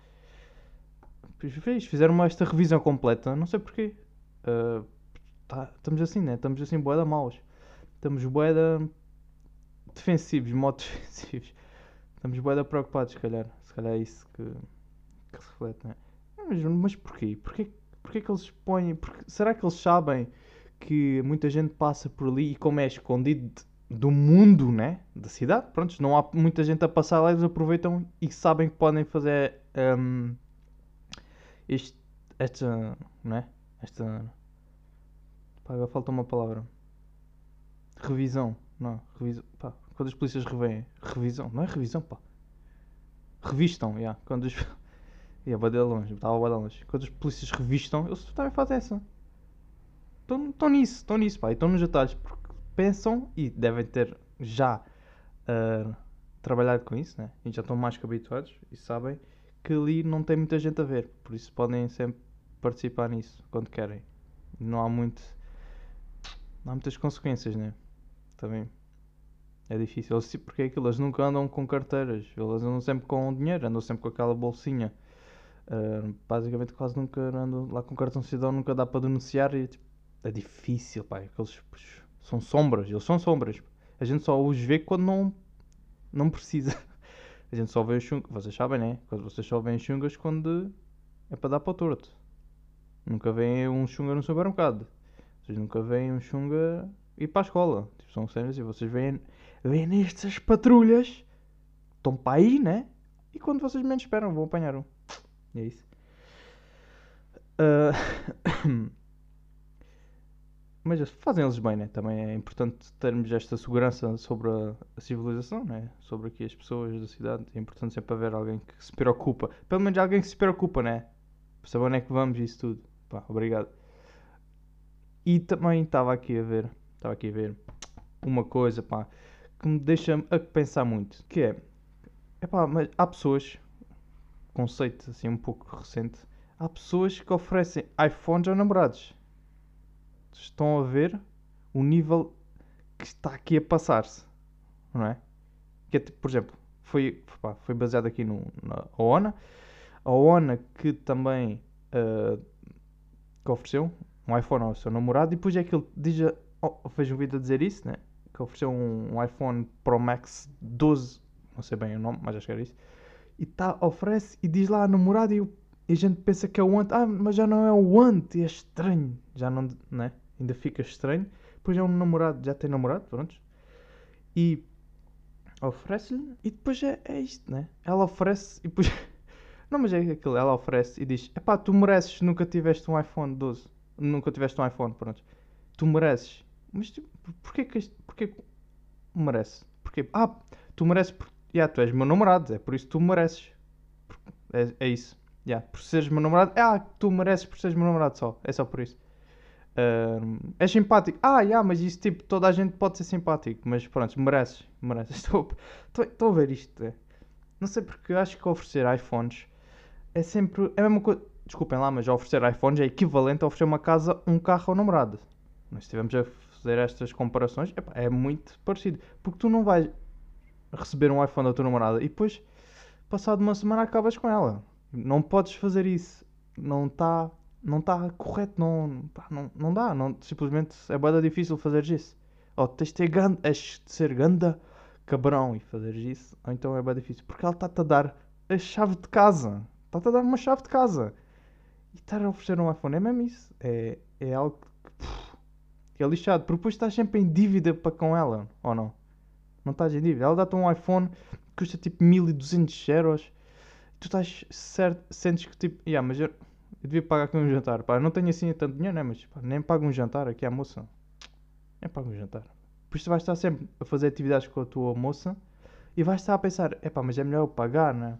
fez, 1.48 1.86
fizeram 1.86 2.22
esta 2.24 2.44
revisão 2.44 2.78
completa, 2.78 3.34
não 3.34 3.46
sei 3.46 3.58
porquê. 3.58 3.94
Uh, 4.44 4.84
tá, 5.48 5.70
estamos 5.76 6.00
assim, 6.02 6.20
né? 6.20 6.34
Estamos 6.34 6.60
assim, 6.60 6.78
boeda 6.78 7.04
maus. 7.04 7.40
Estamos 7.94 8.24
boeda 8.24 8.86
defensivos, 9.94 10.52
modo 10.52 10.78
defensivos. 10.78 11.54
Estamos 12.16 12.38
boeda 12.38 12.64
preocupados, 12.64 13.12
se 13.12 13.18
calhar. 13.18 13.46
Se 13.64 13.72
calhar 13.72 13.94
é 13.94 13.98
isso 13.98 14.26
que, 14.34 14.42
que 14.42 15.36
reflete, 15.36 15.86
né? 15.86 15.94
Mas, 16.36 16.62
mas 16.62 16.96
porquê? 16.96 17.38
porquê? 17.42 17.70
Porquê 18.02 18.20
que 18.20 18.30
eles 18.30 18.50
põem. 18.64 18.94
Porque, 18.94 19.24
será 19.26 19.54
que 19.54 19.64
eles 19.64 19.74
sabem 19.74 20.28
que 20.78 21.22
muita 21.22 21.48
gente 21.48 21.72
passa 21.74 22.08
por 22.08 22.28
ali 22.28 22.52
e 22.52 22.56
como 22.56 22.80
é 22.80 22.86
escondido 22.86 23.50
do 23.88 24.10
mundo, 24.10 24.70
né? 24.70 25.00
Da 25.14 25.28
cidade, 25.28 25.66
pronto, 25.72 26.00
não 26.00 26.16
há 26.16 26.28
muita 26.32 26.62
gente 26.62 26.84
a 26.84 26.88
passar 26.88 27.20
lá, 27.20 27.30
eles 27.30 27.42
aproveitam 27.42 28.06
e 28.20 28.30
sabem 28.30 28.68
que 28.68 28.76
podem 28.76 29.04
fazer 29.04 29.54
um, 29.98 30.34
este, 31.70 31.96
esta, 32.36 32.98
né? 33.22 33.48
Esta. 33.80 34.32
Pá, 35.64 35.74
agora 35.74 35.86
falta 35.86 36.10
uma 36.10 36.24
palavra. 36.24 36.66
Revisão. 37.96 38.56
Não, 38.78 39.00
revisão. 39.18 39.44
Pá, 39.58 39.72
quando 39.94 40.08
as 40.08 40.14
polícias 40.14 40.44
revêem. 40.44 40.84
Revisão. 41.00 41.48
Não 41.54 41.62
é 41.62 41.66
revisão, 41.66 42.00
pá. 42.00 42.18
Revistam, 43.40 43.92
já. 43.92 43.98
Yeah, 43.98 44.20
quando 44.24 44.44
os. 44.44 44.54
Ia, 44.54 44.66
yeah, 45.46 45.68
de 45.68 45.78
longe, 45.78 46.14
estava 46.14 46.34
a 46.34 46.48
longe. 46.48 46.84
Quando 46.86 47.04
as 47.04 47.08
polícias 47.08 47.50
revistam, 47.52 48.06
eles 48.06 48.24
também 48.24 48.50
fazem 48.50 48.76
essa. 48.76 49.00
Estão 50.22 50.68
nisso, 50.68 50.94
estão 50.96 51.16
nisso, 51.16 51.38
pá. 51.38 51.52
Estão 51.52 51.68
nos 51.68 51.80
detalhes. 51.80 52.14
Porque 52.14 52.52
pensam 52.74 53.30
e 53.36 53.48
devem 53.48 53.84
ter 53.84 54.16
já 54.40 54.80
uh, 55.46 55.94
trabalhado 56.42 56.84
com 56.84 56.96
isso, 56.96 57.20
né? 57.20 57.30
E 57.44 57.52
já 57.52 57.60
estão 57.62 57.76
mais 57.76 57.96
que 57.96 58.04
habituados 58.04 58.58
e 58.72 58.76
sabem 58.76 59.20
que 59.62 59.72
ali 59.72 60.02
não 60.02 60.22
tem 60.22 60.36
muita 60.36 60.58
gente 60.58 60.80
a 60.80 60.84
ver. 60.84 61.08
Por 61.22 61.34
isso 61.34 61.52
podem 61.52 61.88
sempre 61.88 62.20
participar 62.60 63.08
nisso 63.08 63.42
quando 63.50 63.70
querem. 63.70 64.02
Não 64.58 64.80
há 64.80 64.88
muito. 64.88 65.22
Não 66.64 66.72
há 66.72 66.74
muitas 66.74 66.96
consequências, 66.96 67.56
né? 67.56 67.74
Também. 68.36 68.68
É 69.68 69.78
difícil. 69.78 70.16
Eles, 70.16 70.34
porque 70.36 70.62
é 70.62 70.64
aquilo, 70.66 70.86
eles 70.86 70.98
nunca 70.98 71.22
andam 71.22 71.46
com 71.48 71.66
carteiras. 71.66 72.26
Eles 72.36 72.62
andam 72.62 72.80
sempre 72.80 73.06
com 73.06 73.32
dinheiro, 73.32 73.66
andam 73.66 73.80
sempre 73.80 74.02
com 74.02 74.08
aquela 74.08 74.34
bolsinha. 74.34 74.92
Uh, 75.66 76.12
basicamente 76.28 76.72
quase 76.72 76.96
nunca 76.96 77.20
andam 77.20 77.66
lá 77.70 77.80
com 77.80 77.94
cartão 77.94 78.20
cidadão, 78.22 78.50
nunca 78.50 78.74
dá 78.74 78.84
para 78.84 79.02
denunciar 79.02 79.54
e 79.54 79.68
tipo, 79.68 79.84
é 80.24 80.30
difícil, 80.30 81.04
pai. 81.04 81.26
Aqueles 81.32 81.62
são 82.22 82.40
sombras, 82.40 82.88
eles 82.88 83.04
são 83.04 83.18
sombras. 83.18 83.62
A 84.00 84.04
gente 84.04 84.24
só 84.24 84.42
os 84.42 84.58
vê 84.58 84.78
quando 84.78 85.02
não, 85.02 85.34
não 86.12 86.30
precisa. 86.30 86.76
A 87.52 87.56
gente 87.56 87.70
só 87.70 87.82
vê 87.82 87.96
os 87.96 88.04
chungas, 88.04 88.30
vocês 88.30 88.54
sabem, 88.54 88.78
né? 88.78 88.98
Vocês 89.10 89.46
só 89.46 89.60
veem 89.60 89.78
chungas 89.78 90.16
quando 90.16 90.72
é 91.30 91.36
para 91.36 91.50
dar 91.50 91.60
para 91.60 91.70
o 91.70 91.74
torto. 91.74 92.10
Nunca 93.04 93.32
veem 93.32 93.68
um 93.68 93.86
chunga 93.86 94.14
no 94.14 94.22
supermercado. 94.22 94.86
Vocês 95.42 95.58
nunca 95.58 95.82
veem 95.82 96.12
um 96.12 96.20
chunga 96.20 96.88
ir 97.18 97.26
para 97.28 97.42
a 97.42 97.44
escola. 97.44 97.90
Tipo, 97.98 98.12
são 98.12 98.28
cenas 98.28 98.56
e 98.56 98.62
vocês 98.62 98.90
veem, 98.90 99.20
veem 99.64 99.86
nestas 99.86 100.38
patrulhas. 100.38 101.24
Estão 101.96 102.16
para 102.16 102.38
aí, 102.38 102.58
né? 102.58 102.86
E 103.34 103.38
quando 103.38 103.60
vocês 103.60 103.82
menos 103.82 104.02
esperam, 104.02 104.32
vão 104.32 104.44
apanhar 104.44 104.76
um. 104.76 104.84
E 105.54 105.60
é 105.60 105.64
isso. 105.64 105.84
Uh... 107.58 108.90
Mas 110.82 111.10
fazem 111.20 111.44
eles 111.44 111.58
bem, 111.58 111.76
né? 111.76 111.88
Também 111.88 112.24
é 112.24 112.34
importante 112.34 112.90
termos 112.94 113.30
esta 113.30 113.56
segurança 113.56 114.16
sobre 114.16 114.48
a, 114.50 114.74
a, 114.96 115.00
civilização, 115.00 115.62
né? 115.62 115.90
Sobre 116.00 116.28
aqui 116.28 116.42
as 116.44 116.54
pessoas 116.54 116.98
da 116.98 117.06
cidade. 117.06 117.44
É 117.54 117.58
importante 117.58 117.92
sempre 117.92 118.14
haver 118.14 118.32
alguém 118.32 118.58
que 118.58 118.84
se 118.84 118.90
preocupa. 118.92 119.50
Pelo 119.68 119.82
menos 119.82 119.98
alguém 119.98 120.22
que 120.22 120.26
se 120.26 120.36
preocupa, 120.36 120.82
né? 120.82 121.06
Para 121.60 121.70
saber 121.70 121.84
onde 121.84 121.96
é 121.96 122.00
que 122.00 122.10
vamos 122.10 122.38
e 122.38 122.44
isso 122.44 122.58
tudo. 122.60 122.82
Pá, 123.10 123.22
obrigado. 123.28 123.68
E 125.26 125.38
também 125.38 125.82
estava 125.82 126.14
aqui 126.14 126.38
a 126.38 126.42
ver, 126.42 126.70
estava 126.94 127.12
aqui 127.12 127.28
a 127.28 127.32
ver 127.32 127.56
uma 128.22 128.42
coisa, 128.42 128.82
pá, 128.82 129.06
que 129.58 129.68
me 129.68 129.78
deixa 129.78 130.24
a 130.30 130.38
pensar 130.38 130.84
muito, 130.86 131.22
que 131.26 131.42
é, 131.42 131.56
é 132.40 132.46
pá, 132.46 132.66
mas 132.66 132.88
há 132.96 133.06
pessoas, 133.06 133.58
conceito 134.54 135.10
assim 135.10 135.28
um 135.28 135.36
pouco 135.36 135.76
recente, 135.76 136.18
há 136.58 136.68
pessoas 136.70 137.20
que 137.20 137.32
oferecem 137.32 137.84
iPhones 138.02 138.48
aos 138.48 138.56
namorados 138.56 139.14
estão 140.32 140.78
a 140.80 140.82
ver 140.84 141.18
o 141.72 141.82
nível 141.82 142.34
que 142.98 143.04
está 143.04 143.34
aqui 143.34 143.56
a 143.56 143.60
passar-se, 143.60 144.24
não 144.92 145.04
é? 145.06 145.16
Que 145.90 145.96
é, 145.96 146.00
tipo, 146.00 146.18
por 146.18 146.30
exemplo, 146.30 146.56
foi, 146.82 147.22
foi 147.60 147.74
baseado 147.74 148.06
aqui 148.06 148.24
no, 148.24 148.46
na 148.62 148.84
ONA, 148.98 149.34
a 150.04 150.10
ONA 150.10 150.58
que 150.74 150.92
também 150.92 151.60
uh, 151.92 152.40
que 153.44 153.50
ofereceu 153.50 153.90
um 154.26 154.36
iPhone 154.36 154.64
ao 154.64 154.74
seu 154.74 154.90
namorado 154.90 155.32
e 155.32 155.36
depois 155.36 155.56
é 155.56 155.64
que 155.64 155.74
ele 155.74 155.86
diz, 155.96 156.32
oh, 156.60 156.88
fez 156.90 157.10
um 157.10 157.16
vídeo 157.16 157.38
a 157.38 157.40
dizer 157.40 157.62
isso, 157.62 157.86
né? 157.86 157.94
Que 158.32 158.42
ofereceu 158.42 158.70
um, 158.70 159.14
um, 159.14 159.24
iPhone 159.24 159.68
Pro 159.82 159.98
Max 159.98 160.48
12, 160.60 161.20
não 161.54 161.62
sei 161.62 161.76
bem 161.76 161.96
o 161.96 161.98
nome, 161.98 162.18
mas 162.22 162.36
acho 162.36 162.46
que 162.46 162.52
era 162.52 162.62
isso. 162.62 162.74
E 163.38 163.46
tá, 163.46 163.76
oferece 163.80 164.38
e 164.42 164.48
diz 164.48 164.68
lá 164.68 164.84
a 164.84 164.88
namorada 164.88 165.34
e, 165.34 165.38
e 165.88 165.92
a 165.92 165.96
gente 165.96 166.20
pensa 166.20 166.46
que 166.46 166.60
é 166.60 166.64
o 166.64 166.78
ante. 166.78 166.92
Ah, 166.92 167.06
mas 167.06 167.34
já 167.34 167.46
não 167.46 167.66
é 167.66 167.72
o 167.72 168.00
ante, 168.00 168.42
é 168.42 168.46
estranho. 168.46 169.18
Já 169.34 169.50
não, 169.50 169.68
né? 169.90 170.12
Ainda 170.40 170.54
fica 170.54 170.82
estranho. 170.82 171.26
Depois 171.56 171.76
é 171.76 171.82
um 171.82 171.88
namorado, 171.88 172.44
já 172.44 172.54
tem 172.54 172.70
namorado, 172.70 173.04
pronto. 173.08 173.34
E 174.34 174.64
oferece-lhe, 175.60 176.34
e 176.42 176.50
depois 176.50 176.82
é, 176.82 176.98
é 177.04 177.20
isto, 177.20 177.50
né? 177.50 177.68
Ela 177.84 178.04
oferece, 178.04 178.60
e 178.64 178.68
depois. 178.68 178.90
Não, 179.70 179.78
mas 179.78 179.92
é 179.92 179.98
aquilo, 179.98 180.36
ela 180.36 180.54
oferece 180.54 181.00
e 181.00 181.04
diz: 181.04 181.30
Epá, 181.36 181.56
tu 181.56 181.72
mereces, 181.72 182.20
nunca 182.22 182.44
tiveste 182.44 182.90
um 182.90 182.98
iPhone 182.98 183.36
12. 183.36 183.68
Nunca 183.98 184.32
tiveste 184.32 184.60
um 184.60 184.66
iPhone, 184.66 184.94
pronto. 184.94 185.22
Tu 185.76 185.86
mereces. 185.86 186.44
Mas 186.72 186.92
porquê 187.42 187.64
que 187.64 187.78
isto. 187.78 187.94
Porquê 188.06 188.28
que 188.28 188.42
merece? 189.14 189.64
Porquê? 189.82 190.08
Ah, 190.12 190.34
tu 190.74 190.84
mereces. 190.86 191.12
Por... 191.12 191.28
Yeah, 191.54 191.72
tu 191.72 191.80
és 191.80 191.92
meu 191.92 192.06
namorado, 192.06 192.52
é 192.54 192.58
por 192.58 192.74
isso 192.74 192.86
que 192.86 192.92
tu 192.92 193.00
mereces. 193.00 193.52
É, 194.52 194.74
é 194.80 194.88
isso. 194.88 195.16
Yeah, 195.46 195.64
por 195.66 195.80
seres 195.80 196.08
meu 196.08 196.20
namorado. 196.20 196.52
Ah, 196.56 196.78
tu 196.98 197.10
mereces 197.10 197.46
por 197.46 197.58
seres 197.58 197.76
meu 197.76 197.86
namorado 197.86 198.18
só. 198.18 198.40
É 198.42 198.52
só 198.52 198.64
por 198.64 198.80
isso. 198.80 198.96
Uh, 199.70 200.54
és 200.58 200.70
simpático. 200.70 201.18
Ah, 201.22 201.40
yeah, 201.42 201.66
mas 201.66 201.80
isso 201.80 202.00
tipo, 202.00 202.22
toda 202.24 202.48
a 202.48 202.52
gente 202.52 202.72
pode 202.72 202.98
ser 202.98 203.04
simpático, 203.04 203.60
mas 203.68 203.86
pronto, 203.86 204.20
mereces, 204.20 204.66
mereces. 204.82 205.16
Estou, 205.24 205.48
estou, 205.86 206.04
estou 206.04 206.28
a 206.30 206.34
ver 206.34 206.50
isto. 206.50 206.84
É. 206.84 206.92
Não 207.60 207.68
sei 207.68 207.82
porque 207.82 208.12
acho 208.12 208.36
que 208.36 208.48
oferecer 208.48 208.86
iPhones 208.94 209.46
é 210.14 210.22
sempre. 210.22 210.72
É 210.76 210.80
a 210.80 210.84
mesma 210.84 211.00
coisa. 211.00 211.22
Desculpem 211.46 211.78
lá, 211.78 211.90
mas 211.90 212.06
oferecer 212.06 212.42
iPhones 212.42 212.80
é 212.80 212.84
equivalente 212.84 213.42
a 213.42 213.46
oferecer 213.46 213.64
uma 213.64 213.78
casa, 213.78 214.20
um 214.26 214.38
carro 214.38 214.64
ao 214.68 214.74
namorado. 214.74 215.18
Mas 215.70 215.84
se 215.84 215.86
estivermos 215.86 216.14
a 216.14 216.24
fazer 216.24 216.78
estas 216.78 217.12
comparações, 217.12 217.74
é 217.94 218.08
muito 218.08 218.58
parecido. 218.64 219.00
Porque 219.22 219.38
tu 219.38 219.48
não 219.48 219.64
vais 219.64 219.90
receber 220.72 221.10
um 221.10 221.22
iPhone 221.22 221.48
da 221.48 221.54
tua 221.54 221.64
namorada 221.64 221.98
e 221.98 222.08
depois, 222.08 222.40
passado 223.08 223.40
uma 223.40 223.54
semana, 223.54 223.82
acabas 223.82 224.16
com 224.16 224.28
ela. 224.28 224.62
Não 224.92 225.20
podes 225.22 225.54
fazer 225.54 225.86
isso. 225.86 226.24
Não 226.56 226.86
está 226.86 227.30
não 227.62 227.78
está 227.78 228.10
correto, 228.10 228.54
não, 228.58 229.08
pá, 229.12 229.26
não, 229.30 229.50
não 229.54 229.74
dá, 229.74 229.94
não, 229.94 230.16
simplesmente 230.20 230.74
é 230.88 230.96
bada 230.96 231.20
difícil 231.20 231.56
fazer 231.56 231.84
isso. 231.86 232.16
Ou 232.56 232.66
tens 232.68 232.88
de, 232.88 232.94
ter 232.94 233.08
ganda, 233.08 233.38
és 233.42 233.80
de 233.84 233.92
ser 233.92 234.14
ganda 234.14 234.58
cabrão 235.06 235.56
e 235.56 235.60
fazer 235.60 235.94
isso, 235.94 236.36
ou 236.44 236.52
então 236.52 236.76
é 236.76 236.82
bem 236.82 236.94
difícil, 236.94 237.24
porque 237.26 237.44
ela 237.44 237.54
está-te 237.54 237.80
a 237.80 237.84
dar 237.84 238.16
a 238.48 238.58
chave 238.58 238.94
de 238.94 239.08
casa, 239.08 239.66
está-te 239.86 240.08
a 240.08 240.10
dar 240.10 240.20
uma 240.20 240.36
chave 240.36 240.62
de 240.62 240.68
casa 240.68 241.12
e 241.92 241.96
estar 241.96 242.22
a 242.22 242.28
oferecer 242.28 242.60
um 242.60 242.70
iPhone 242.70 242.94
é 242.94 243.00
mesmo 243.00 243.22
isso, 243.22 243.52
é, 243.58 243.98
é 244.20 244.34
algo 244.34 244.60
que 245.94 246.02
é 246.02 246.06
lixado, 246.06 246.44
porque 246.44 246.58
depois 246.58 246.74
estás 246.74 246.94
sempre 246.94 247.20
em 247.20 247.28
dívida 247.28 247.74
para 247.74 247.90
com 247.90 248.16
ela, 248.16 248.48
ou 248.62 248.74
não? 248.74 248.92
Não 249.64 249.72
estás 249.72 249.94
em 249.94 250.00
dívida, 250.00 250.26
ela 250.26 250.36
dá-te 250.36 250.54
um 250.54 250.70
iPhone 250.70 251.08
que 251.08 251.64
custa 251.64 251.76
tipo 251.76 252.04
1200 252.04 252.88
euros, 252.88 253.32
tu 253.98 254.06
estás 254.06 254.44
certo, 254.48 255.12
sentes 255.12 255.46
que 255.46 255.56
tipo, 255.56 255.82
yeah, 255.88 256.06
mas 256.06 256.20
eu 256.20 256.30
eu 256.82 256.88
devia 256.88 257.02
pagar 257.02 257.24
aqui 257.24 257.36
um 257.36 257.48
jantar. 257.50 257.82
Pá, 257.82 258.00
não 258.00 258.10
tenho 258.10 258.28
assim 258.28 258.52
tanto 258.52 258.74
dinheiro, 258.74 258.94
né? 258.94 259.02
Mas 259.02 259.24
pá, 259.26 259.40
nem 259.42 259.60
pago 259.60 259.84
um 259.84 259.92
jantar 259.92 260.26
aqui 260.28 260.46
à 260.46 260.50
moça. 260.50 260.86
Nem 261.80 261.90
pago 261.90 262.10
um 262.10 262.14
jantar. 262.14 262.44
Por 262.88 262.96
isso 262.96 263.08
vais 263.08 263.22
estar 263.22 263.36
sempre 263.36 263.68
a 263.78 263.84
fazer 263.84 264.08
atividades 264.08 264.48
com 264.48 264.60
a 264.60 264.66
tua 264.66 264.94
moça 264.94 265.36
e 265.96 266.02
vais 266.02 266.20
estar 266.20 266.34
a 266.34 266.38
pensar, 266.38 266.76
é 266.82 266.88
pá, 266.88 267.02
mas 267.02 267.18
é 267.18 267.24
melhor 267.24 267.42
eu 267.42 267.48
pagar, 267.48 267.94
né? 267.94 268.18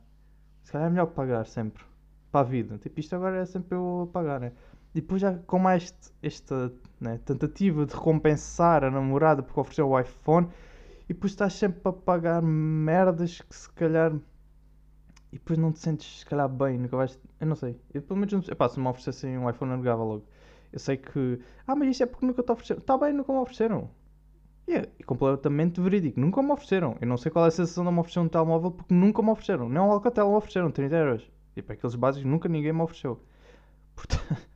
Se 0.63 0.73
calhar 0.73 0.89
é 0.89 0.91
melhor 0.91 1.07
pagar 1.07 1.47
sempre. 1.47 1.83
Para 2.31 2.41
a 2.41 2.45
vida. 2.45 2.79
Tipo, 2.79 3.01
isto 3.01 3.17
agora 3.17 3.39
é 3.39 3.45
sempre 3.45 3.77
eu 3.77 4.09
pagar, 4.13 4.39
né? 4.39 4.53
E 4.95 5.01
depois 5.01 5.21
já 5.21 5.35
com 5.35 5.59
mais 5.59 5.93
esta 6.23 6.73
né, 7.01 7.19
tentativa 7.25 7.87
de 7.87 7.95
recompensar 7.95 8.85
a 8.85 8.91
namorada 8.91 9.43
porque 9.43 9.59
ofereceu 9.59 9.89
o 9.89 9.99
iPhone 9.99 10.49
e 11.09 11.15
depois 11.15 11.33
estás 11.33 11.55
sempre 11.55 11.81
a 11.85 11.93
pagar 11.93 12.43
merdas 12.43 13.41
que 13.41 13.57
se 13.57 13.69
calhar 13.71 14.13
e 15.33 15.39
depois 15.39 15.59
não 15.59 15.73
te 15.73 15.79
sentes, 15.79 16.21
se 16.21 16.27
calhar, 16.27 16.49
bem, 16.49 16.79
nunca 16.79 16.97
vais. 16.97 17.19
Eu 17.41 17.47
não 17.47 17.57
sei. 17.57 17.81
Eu 17.95 18.03
pelo 18.03 18.19
menos 18.19 18.33
não 18.33 18.43
sei. 18.43 18.53
Epá, 18.53 18.69
se 18.69 18.81
me 18.81 18.89
oferecessem 18.89 19.39
um 19.39 19.49
iPhone, 19.49 19.73
eu 19.73 19.79
negava 19.79 20.03
logo. 20.03 20.25
Eu 20.73 20.79
sei 20.79 20.97
que. 20.97 21.41
Ah, 21.67 21.77
mas 21.77 21.89
isso 21.91 22.03
é 22.03 22.07
porque 22.07 22.27
nunca 22.27 22.43
te 22.43 22.51
ofereceram. 22.51 22.81
Está 22.81 22.99
bem, 22.99 23.13
nunca 23.13 23.33
me 23.33 23.39
ofereceram. 23.39 23.91
E 24.67 24.75
é 24.75 24.87
completamente 25.07 25.81
verídico. 25.81 26.19
Nunca 26.21 26.43
me 26.43 26.51
ofereceram. 26.53 26.97
Eu 27.01 27.07
não 27.07 27.17
sei 27.17 27.31
qual 27.31 27.45
é 27.45 27.49
a 27.49 27.51
sensação 27.51 27.85
de 27.85 27.91
me 27.93 27.99
oferecer 27.99 28.21
um 28.21 28.29
telemóvel 28.29 28.71
porque 28.73 28.95
nunca 28.95 29.23
me 29.23 29.31
ofereceram. 29.31 29.69
Nem 29.69 29.81
um 29.81 29.91
Alcatel 29.91 30.29
me 30.29 30.37
ofereceram, 30.37 30.71
30 30.71 30.97
euros. 30.97 31.31
Tipo, 31.55 31.73
aqueles 31.73 31.95
básicos 31.97 32.31
nunca 32.31 32.49
ninguém 32.49 32.73
me 32.73 32.83
ofereceu. 32.83 33.21
Portanto, 33.97 34.49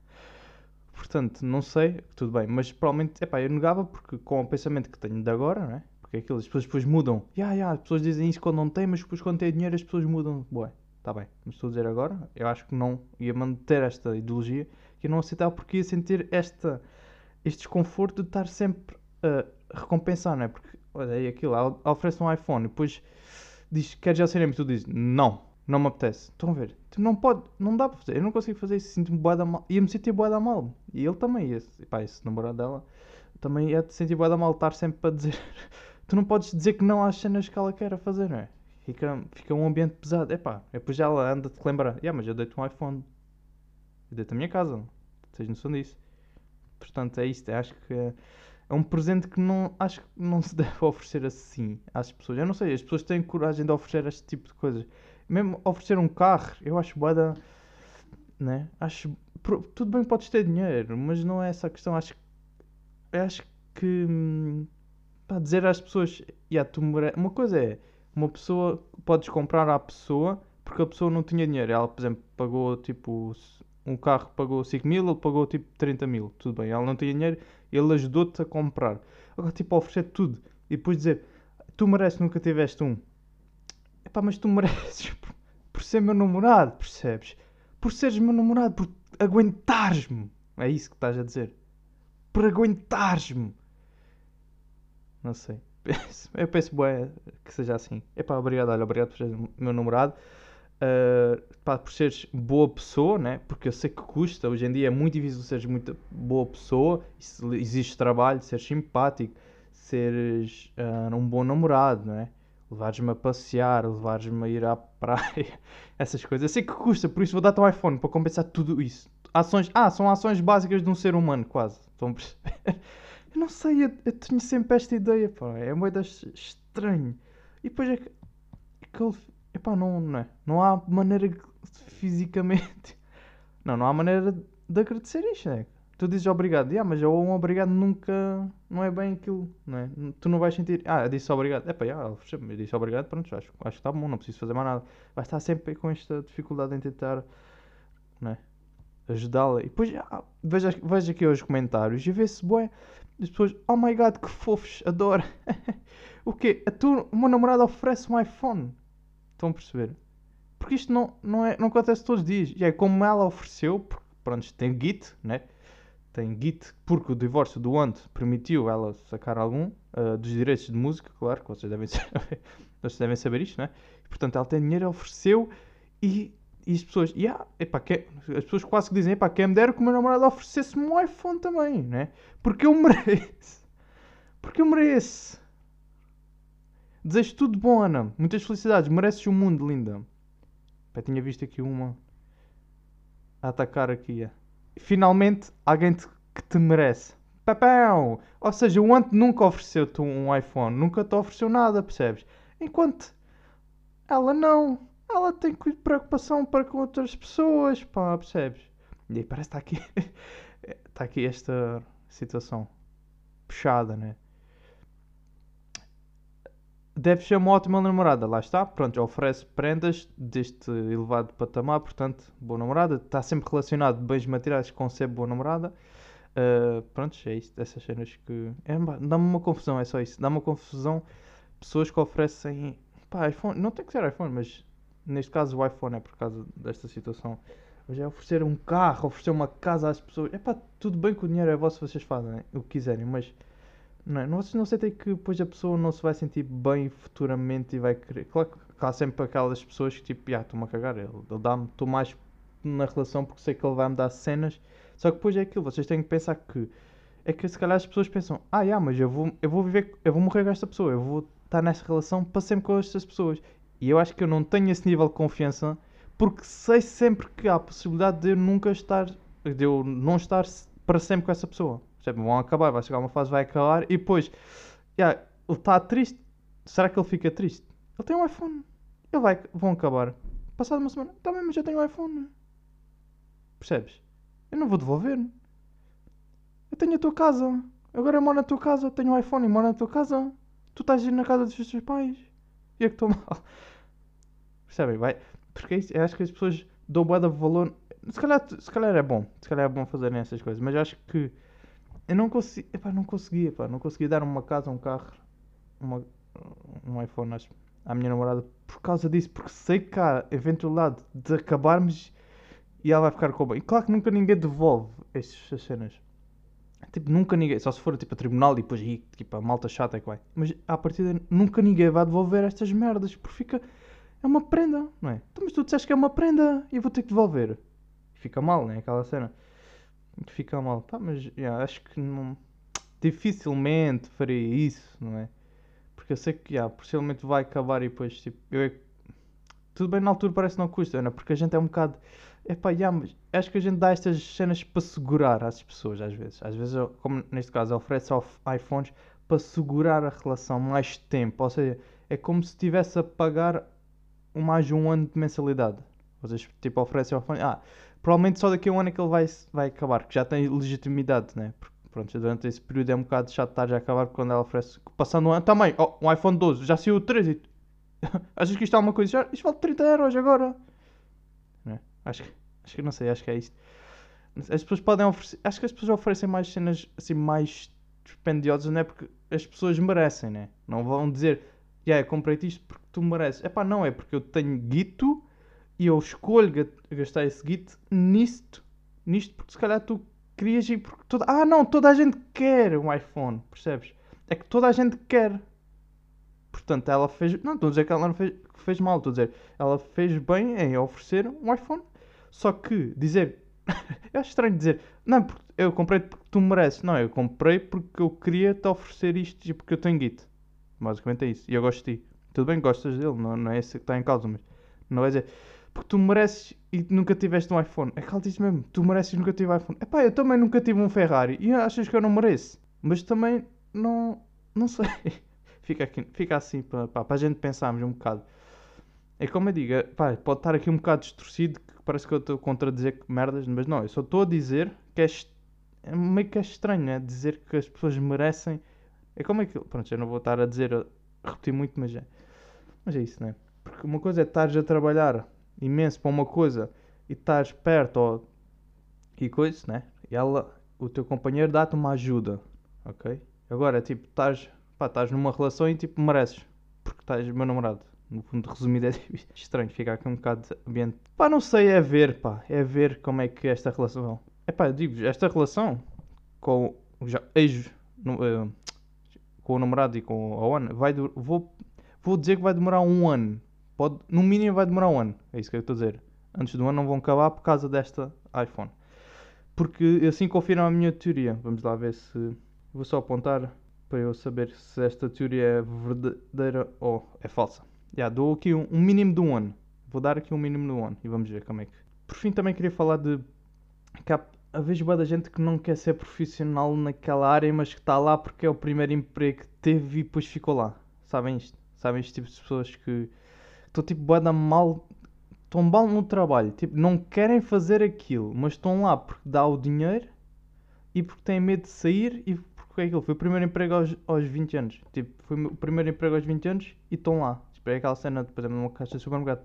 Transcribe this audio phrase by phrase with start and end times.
[0.93, 2.47] portanto não sei, tudo bem.
[2.47, 5.83] Mas provavelmente, epá, eu negava porque com o pensamento que tenho de agora, não é?
[6.15, 7.25] Porque aquilo, as pessoas depois mudam.
[7.37, 9.83] Yeah, yeah, as pessoas dizem isso quando não têm, mas depois quando têm dinheiro as
[9.83, 10.47] pessoas mudam.
[10.49, 10.71] Bué.
[10.99, 11.27] está bem.
[11.45, 14.69] Mas estou a dizer agora, eu acho que não ia manter esta ideologia,
[15.01, 16.81] que eu não aceitava porque ia sentir esta,
[17.45, 19.45] este desconforto de estar sempre a
[19.77, 20.49] recompensar, não é?
[20.49, 23.03] Porque, olha aí aquilo, oferece um iPhone e depois
[23.71, 24.53] diz, quer já cinema?
[24.53, 26.31] E tu dizes, não, não me apetece.
[26.31, 26.77] Estão a ver?
[26.91, 28.19] Tu não pode, não dá para fazer.
[28.19, 29.65] Eu não consigo fazer isso, sinto-me boa da mal.
[29.69, 30.73] Ia-me sentir boa da mal.
[30.93, 32.85] E ele também, esse, pá, esse namorado dela,
[33.41, 35.37] também ia-te sentir boa da mal estar sempre a dizer.
[36.07, 38.49] tu não podes dizer que não às cenas que ela quer fazer, não é?
[38.85, 40.33] Fica, fica um ambiente pesado.
[40.33, 41.97] Epá, depois ela anda-te lembrar.
[41.97, 43.03] Yeah, mas eu dei-te um iPhone.
[44.11, 44.85] Eu dei-te a minha casa.
[45.33, 45.99] Tens noção disso.
[46.79, 47.49] Portanto, é isto.
[47.49, 48.13] Eu acho que é,
[48.69, 52.39] é um presente que não, acho que não se deve oferecer assim às pessoas.
[52.39, 54.87] Eu não sei, as pessoas têm coragem de oferecer este tipo de coisas.
[55.27, 57.35] Mesmo oferecer um carro, eu acho boada.
[58.39, 58.69] Né?
[58.79, 59.17] Acho.
[59.75, 61.97] Tudo bem, podes ter dinheiro, mas não é essa a questão.
[61.97, 62.15] Acho,
[63.13, 63.43] acho
[63.75, 64.07] que.
[65.27, 66.23] Para dizer às pessoas.
[66.51, 67.13] Yeah, tu mere...
[67.17, 67.79] Uma coisa é
[68.15, 71.73] uma pessoa, podes comprar à pessoa porque a pessoa não tinha dinheiro.
[71.73, 73.35] Ela, por exemplo, pagou tipo
[73.87, 76.33] um carro pagou 5 mil, ele pagou tipo 30 mil.
[76.39, 77.39] Tudo bem, ela não tinha dinheiro,
[77.71, 79.01] ele ajudou-te a comprar.
[79.37, 80.41] Agora, tipo, oferecer tudo
[80.71, 81.25] e depois dizer
[81.77, 82.97] tu mereces, nunca tiveste um.
[84.05, 85.35] Epá, mas tu mereces por,
[85.73, 87.37] por ser meu namorado, percebes?
[87.81, 88.89] Por seres meu namorado, por
[89.19, 90.31] aguentares-me.
[90.57, 91.55] É isso que estás a dizer.
[92.33, 93.55] Por aguentares-me.
[95.25, 95.59] Não sei.
[96.37, 97.11] eu penso bem
[97.43, 98.03] que seja assim.
[98.15, 100.13] Epá, obrigado, olha, obrigado por seres meu namorado.
[100.75, 103.41] Uh, pá, por seres boa pessoa, né?
[103.49, 104.49] porque eu sei que custa.
[104.49, 107.03] Hoje em dia é muito difícil seres muito boa pessoa.
[107.53, 109.35] Existe trabalho, seres simpático,
[109.73, 112.29] seres uh, um bom namorado, não é?
[112.71, 115.59] Levares-me a passear, levares-me a ir à praia,
[115.99, 116.51] essas coisas.
[116.51, 119.09] Eu sei que custa, por isso vou dar-te um iPhone para compensar tudo isso.
[119.33, 121.81] Ações, ah, são ações básicas de um ser humano, quase.
[121.93, 122.81] Estão a perceber?
[123.35, 125.59] Eu não sei, eu, eu tenho sempre esta ideia, pá.
[125.59, 127.19] É uma ideia estranho.
[127.63, 128.13] E depois é que, é.
[129.55, 130.29] Epá, não, não é?
[130.47, 131.31] Não há maneira
[131.89, 132.99] fisicamente.
[133.65, 134.31] Não, não há maneira
[134.69, 135.65] de agradecer isto, é?
[135.97, 138.13] Tu dizes obrigado, yeah, mas um obrigado nunca.
[138.69, 139.89] Não é bem aquilo, não é?
[140.21, 140.83] Tu não vais sentir.
[140.85, 141.67] Ah, eu disse obrigado.
[141.67, 144.67] Epá, yeah, eu disse obrigado, pronto, acho, acho que está bom, não preciso fazer mais
[144.67, 144.85] nada.
[145.17, 147.25] Vai estar sempre com esta dificuldade em tentar.
[148.21, 148.39] Não é?
[149.09, 149.61] Ajudá-la.
[149.61, 152.71] E depois, ah, veja, veja aqui os comentários e vê-se, boé
[153.21, 155.23] as pessoas, oh my god, que fofos, adoro.
[156.25, 156.63] o quê?
[156.67, 158.75] A tu, o meu namorado oferece um iPhone.
[159.33, 159.97] Estão a perceber?
[160.59, 162.53] Porque isto não, não, é, não acontece todos os dias.
[162.57, 165.43] E é como ela ofereceu, porque, pronto, tem Git, né?
[166.13, 170.73] Tem Git, porque o divórcio do Ant permitiu ela sacar algum uh, dos direitos de
[170.73, 172.41] música, claro, que vocês devem saber,
[172.81, 173.71] vocês devem saber isto, né?
[174.05, 175.51] E, portanto, ela tem dinheiro, ofereceu
[176.03, 176.35] e
[176.67, 178.07] e as pessoas, yeah, epá, que,
[178.37, 181.01] as pessoas quase que dizem, epá, quem me dera que o meu namorado oferecesse-me um
[181.01, 182.11] iPhone também, né?
[182.43, 183.65] Porque eu mereço.
[184.41, 185.41] Porque eu mereço.
[187.05, 188.13] Desejo tudo bom, Ana.
[188.17, 188.89] Muitas felicidades.
[188.89, 190.01] Mereces um mundo, linda.
[190.91, 191.97] Epá, tinha visto aqui uma
[193.43, 194.29] a atacar aqui.
[194.79, 197.15] Finalmente, alguém te, que te merece.
[197.45, 198.21] Papão!
[198.41, 200.75] Ou seja, o Ant nunca ofereceu-te um iPhone.
[200.75, 202.25] Nunca te ofereceu nada, percebes?
[202.59, 203.15] Enquanto
[204.09, 208.63] ela não ela tem preocupação para com outras pessoas, pá, percebes?
[209.09, 210.03] E aí parece que está aqui,
[210.87, 212.67] está aqui esta situação
[213.47, 214.17] puxada, né?
[216.97, 222.57] Deve ser uma ótima namorada, lá está, pronto, oferece prendas deste elevado patamar, portanto, boa
[222.57, 225.75] namorada, está sempre relacionado bens materiais com ser boa namorada.
[226.37, 228.53] Uh, pronto, é isto, essas cenas que.
[228.65, 230.21] É, dá-me uma confusão, é só isso.
[230.21, 231.03] Dá-me uma confusão
[231.61, 232.77] pessoas que oferecem.
[233.11, 234.65] Pá, iPhone, não tem que ser iPhone, mas
[235.07, 237.39] neste caso o iPhone é por causa desta situação.
[237.87, 240.33] Mas é oferecer um carro, oferecer uma casa às pessoas.
[240.33, 243.33] É pá, tudo bem que o dinheiro é vosso, vocês fazem o que quiserem, mas
[244.07, 244.27] não, é?
[244.27, 247.95] vocês não sentem que depois a pessoa não se vai sentir bem futuramente e vai
[247.95, 248.25] querer.
[248.27, 251.65] Claro que há sempre aquelas pessoas que tipo, ah, estou-me a cagar, ele, ele dá-me,
[251.65, 252.15] estou mais
[252.63, 254.61] na relação porque sei que ele vai me dar cenas.
[254.97, 256.69] Só que depois é aquilo, vocês têm que pensar que
[257.25, 259.95] é que se calhar as pessoas pensam, ah, yeah, mas eu vou, eu vou viver,
[260.05, 263.05] eu vou morrer com esta pessoa, eu vou estar nessa relação para sempre com estas
[263.05, 263.41] pessoas.
[263.85, 265.77] E eu acho que eu não tenho esse nível de confiança
[266.17, 270.47] porque sei sempre que há a possibilidade de eu nunca estar, de eu não estar
[270.87, 271.83] para sempre com essa pessoa.
[272.17, 274.33] Vão acabar, vai chegar uma fase, vai acabar e depois
[274.99, 276.19] yeah, ele está triste.
[276.65, 277.63] Será que ele fica triste?
[277.99, 278.65] Ele tem um iPhone.
[279.13, 280.15] Ele vai, vão acabar.
[280.57, 282.31] Passada uma semana, tá bem, mas já tenho um iPhone.
[283.59, 284.01] Percebes?
[284.51, 285.19] Eu não vou devolver.
[286.71, 287.63] Eu tenho a tua casa.
[287.93, 290.33] Agora eu moro na tua casa, tenho um iPhone e moro na tua casa.
[290.75, 292.17] Tu estás na casa dos teus pais.
[292.81, 293.45] E é que estou mal.
[294.75, 294.97] Percebem?
[294.97, 295.17] Vai.
[295.53, 297.73] Porque é eu acho que as pessoas dão boa de valor.
[298.11, 299.25] Se calhar, se calhar é bom.
[299.41, 300.61] Se calhar é bom fazerem essas coisas.
[300.61, 301.31] Mas acho que
[302.09, 302.69] eu não consegui.
[302.73, 305.13] Epá, não conseguia, epá, não conseguia dar uma casa, um carro,
[305.81, 306.05] uma,
[306.85, 307.35] um iPhone.
[307.35, 307.49] Acho.
[307.85, 312.13] à minha namorada por causa disso, porque sei que há eventualidade de acabarmos
[312.83, 313.59] e ela vai ficar com bem.
[313.59, 315.93] E claro que nunca ninguém devolve estas cenas.
[316.93, 319.69] Tipo, nunca ninguém, só se for tipo a tribunal e depois aí, tipo, a malta
[319.69, 320.19] chata é que vai.
[320.35, 323.63] Mas à partida nunca ninguém vai devolver estas merdas, porque fica.
[324.25, 325.21] É uma prenda, não é?
[325.31, 327.59] Então, mas tu disseste que é uma prenda e eu vou ter que devolver.
[328.15, 328.79] Fica mal, né?
[328.79, 329.31] Aquela cena.
[330.29, 330.81] Fica mal.
[330.81, 332.35] Pá, mas yeah, acho que não.
[333.03, 335.29] Dificilmente faria isso, não é?
[335.95, 338.73] Porque eu sei que, yeah, possivelmente vai acabar e depois, tipo, eu é...
[339.75, 341.13] Tudo bem, na altura parece que não custa, não é?
[341.13, 341.99] Porque a gente é um bocado.
[342.49, 346.15] Epá, yeah, mas acho que a gente dá estas cenas para segurar às pessoas, às
[346.15, 346.43] vezes.
[346.43, 348.11] Às vezes, como neste caso, oferece
[348.57, 348.91] iPhones
[349.29, 351.45] para segurar a relação mais tempo.
[351.45, 351.79] Ou seja,
[352.09, 353.74] é como se estivesse a pagar
[354.43, 355.79] mais um ano de mensalidade.
[356.21, 357.41] Vocês, tipo, oferecem iPhone.
[357.41, 357.61] Ah,
[358.03, 360.49] provavelmente só daqui a um ano é que ele vai, vai acabar, que já tem
[360.49, 361.53] legitimidade, né?
[361.61, 364.41] Porque, pronto, durante esse período é um bocado chato estar já a acabar, quando ela
[364.41, 367.41] oferece, passando um ano, também, oh, um iPhone 12, já saiu o 13.
[368.37, 369.13] Achas que isto é uma coisa?
[369.13, 370.57] Já, isto vale 30 euros agora.
[371.65, 371.79] Né?
[372.05, 372.33] Acho que,
[372.65, 373.55] acho que não sei, acho que é isto.
[374.37, 377.71] As pessoas podem oferecer, acho que as pessoas oferecem mais cenas assim mais
[378.05, 378.85] dispendiosas, não é?
[378.85, 380.49] Porque as pessoas merecem, né?
[380.67, 381.43] Não vão dizer,
[381.87, 383.45] yeah, comprei-te isto porque tu mereces.
[383.45, 385.23] É pá, não, é porque eu tenho guito
[385.79, 388.65] e eu escolho gastar esse guito nisto,
[389.05, 390.01] nisto porque se calhar tu
[390.37, 391.25] querias ir porque toda...
[391.29, 393.93] Ah não, toda a gente quer um iPhone, percebes?
[394.29, 395.41] É que toda a gente quer.
[396.51, 397.43] Portanto, ela fez.
[397.43, 399.33] Não, estou a dizer que ela não fez, fez mal, estou a dizer.
[399.59, 401.83] Ela fez bem em oferecer um iPhone.
[402.31, 403.43] Só que dizer.
[404.13, 404.81] eu acho estranho dizer.
[405.05, 405.27] Não,
[405.59, 406.83] eu comprei porque tu mereces.
[406.83, 410.27] Não, eu comprei porque eu queria te oferecer isto e porque eu tenho Git.
[410.85, 411.51] Basicamente é isso.
[411.51, 412.05] E eu gosto de ti.
[412.33, 414.41] Tudo bem, gostas dele, não, não é esse que está em causa, mas
[414.91, 415.27] não vai dizer
[415.75, 417.93] porque tu mereces e nunca tiveste um iPhone.
[417.97, 419.77] É que ela diz mesmo, tu mereces e nunca tive um iPhone.
[419.83, 422.61] Epá, eu também nunca tive um Ferrari e achas que eu não mereço.
[422.81, 424.23] Mas também não,
[424.55, 424.87] não sei.
[425.63, 428.23] fica, aqui, fica assim para, para a gente pensarmos um bocado.
[429.19, 432.15] É como eu digo, é, pá, pode estar aqui um bocado distorcido, que parece que
[432.15, 435.07] eu estou a contradizer merdas, mas não, eu só estou a dizer que é,
[435.83, 437.01] é meio que é estranho, né?
[437.01, 438.61] Dizer que as pessoas merecem.
[439.17, 439.65] É como aquilo.
[439.65, 442.05] Pronto, eu não vou estar a dizer, a repetir muito, mas é.
[442.85, 443.35] Mas é isso, né?
[443.63, 445.27] Porque uma coisa é estares a trabalhar
[445.61, 446.71] imenso para uma coisa
[447.09, 448.31] e estás perto ou,
[449.19, 449.85] e coisa, né?
[450.11, 452.41] E ela, o teu companheiro dá-te uma ajuda,
[452.85, 453.21] ok?
[453.49, 456.45] Agora, tipo, estás, pá, estás numa relação e tipo, mereces,
[456.83, 457.81] porque estás meu namorado.
[458.11, 458.93] No fundo, resumido, é
[459.35, 460.97] estranho ficar aqui um bocado de ambiente.
[461.17, 464.21] Pá, não sei, é ver, pá, é ver como é que esta relação.
[464.47, 465.83] É pá, digo esta relação
[466.41, 468.53] com o ex, no, uh,
[469.45, 471.55] com o namorado e com a Ana, vai, vou,
[472.03, 473.41] vou dizer que vai demorar um ano
[473.77, 475.15] Pode, no mínimo vai demorar um ano.
[475.33, 476.01] É isso que eu estou a dizer.
[476.37, 478.71] Antes do ano não vão acabar por causa desta iPhone.
[479.57, 481.39] Porque assim confirma a minha teoria.
[481.43, 482.37] Vamos lá ver se.
[482.73, 483.55] Vou só apontar
[483.89, 487.63] para eu saber se esta teoria é verdadeira ou é falsa.
[487.97, 489.55] Já, dou aqui um, um, mínimo de um ano.
[489.89, 491.73] Vou dar aqui um mínimo de um ano e vamos ver como é que.
[492.07, 493.19] Por fim, também queria falar de.
[494.05, 494.13] Que
[494.55, 497.99] há, há vezes da gente que não quer ser profissional naquela área, mas que está
[497.99, 500.75] lá porque é o primeiro emprego que teve e depois ficou lá.
[501.05, 501.59] Sabem isto?
[501.75, 503.09] Sabem este tipo de pessoas que
[503.67, 504.89] estou tipo boeda mal.
[505.45, 506.51] Estão mal no trabalho.
[506.51, 510.09] Tipo, não querem fazer aquilo, mas estão lá porque dá o dinheiro
[510.95, 513.03] e porque têm medo de sair e porque é aquilo.
[513.03, 514.81] Foi o primeiro emprego aos, aos 20 anos.
[514.93, 517.41] Tipo, foi o primeiro emprego aos 20 anos e estão lá.
[517.53, 519.45] Tipo, é aquela cena, por exemplo, numa caixa de supermercado.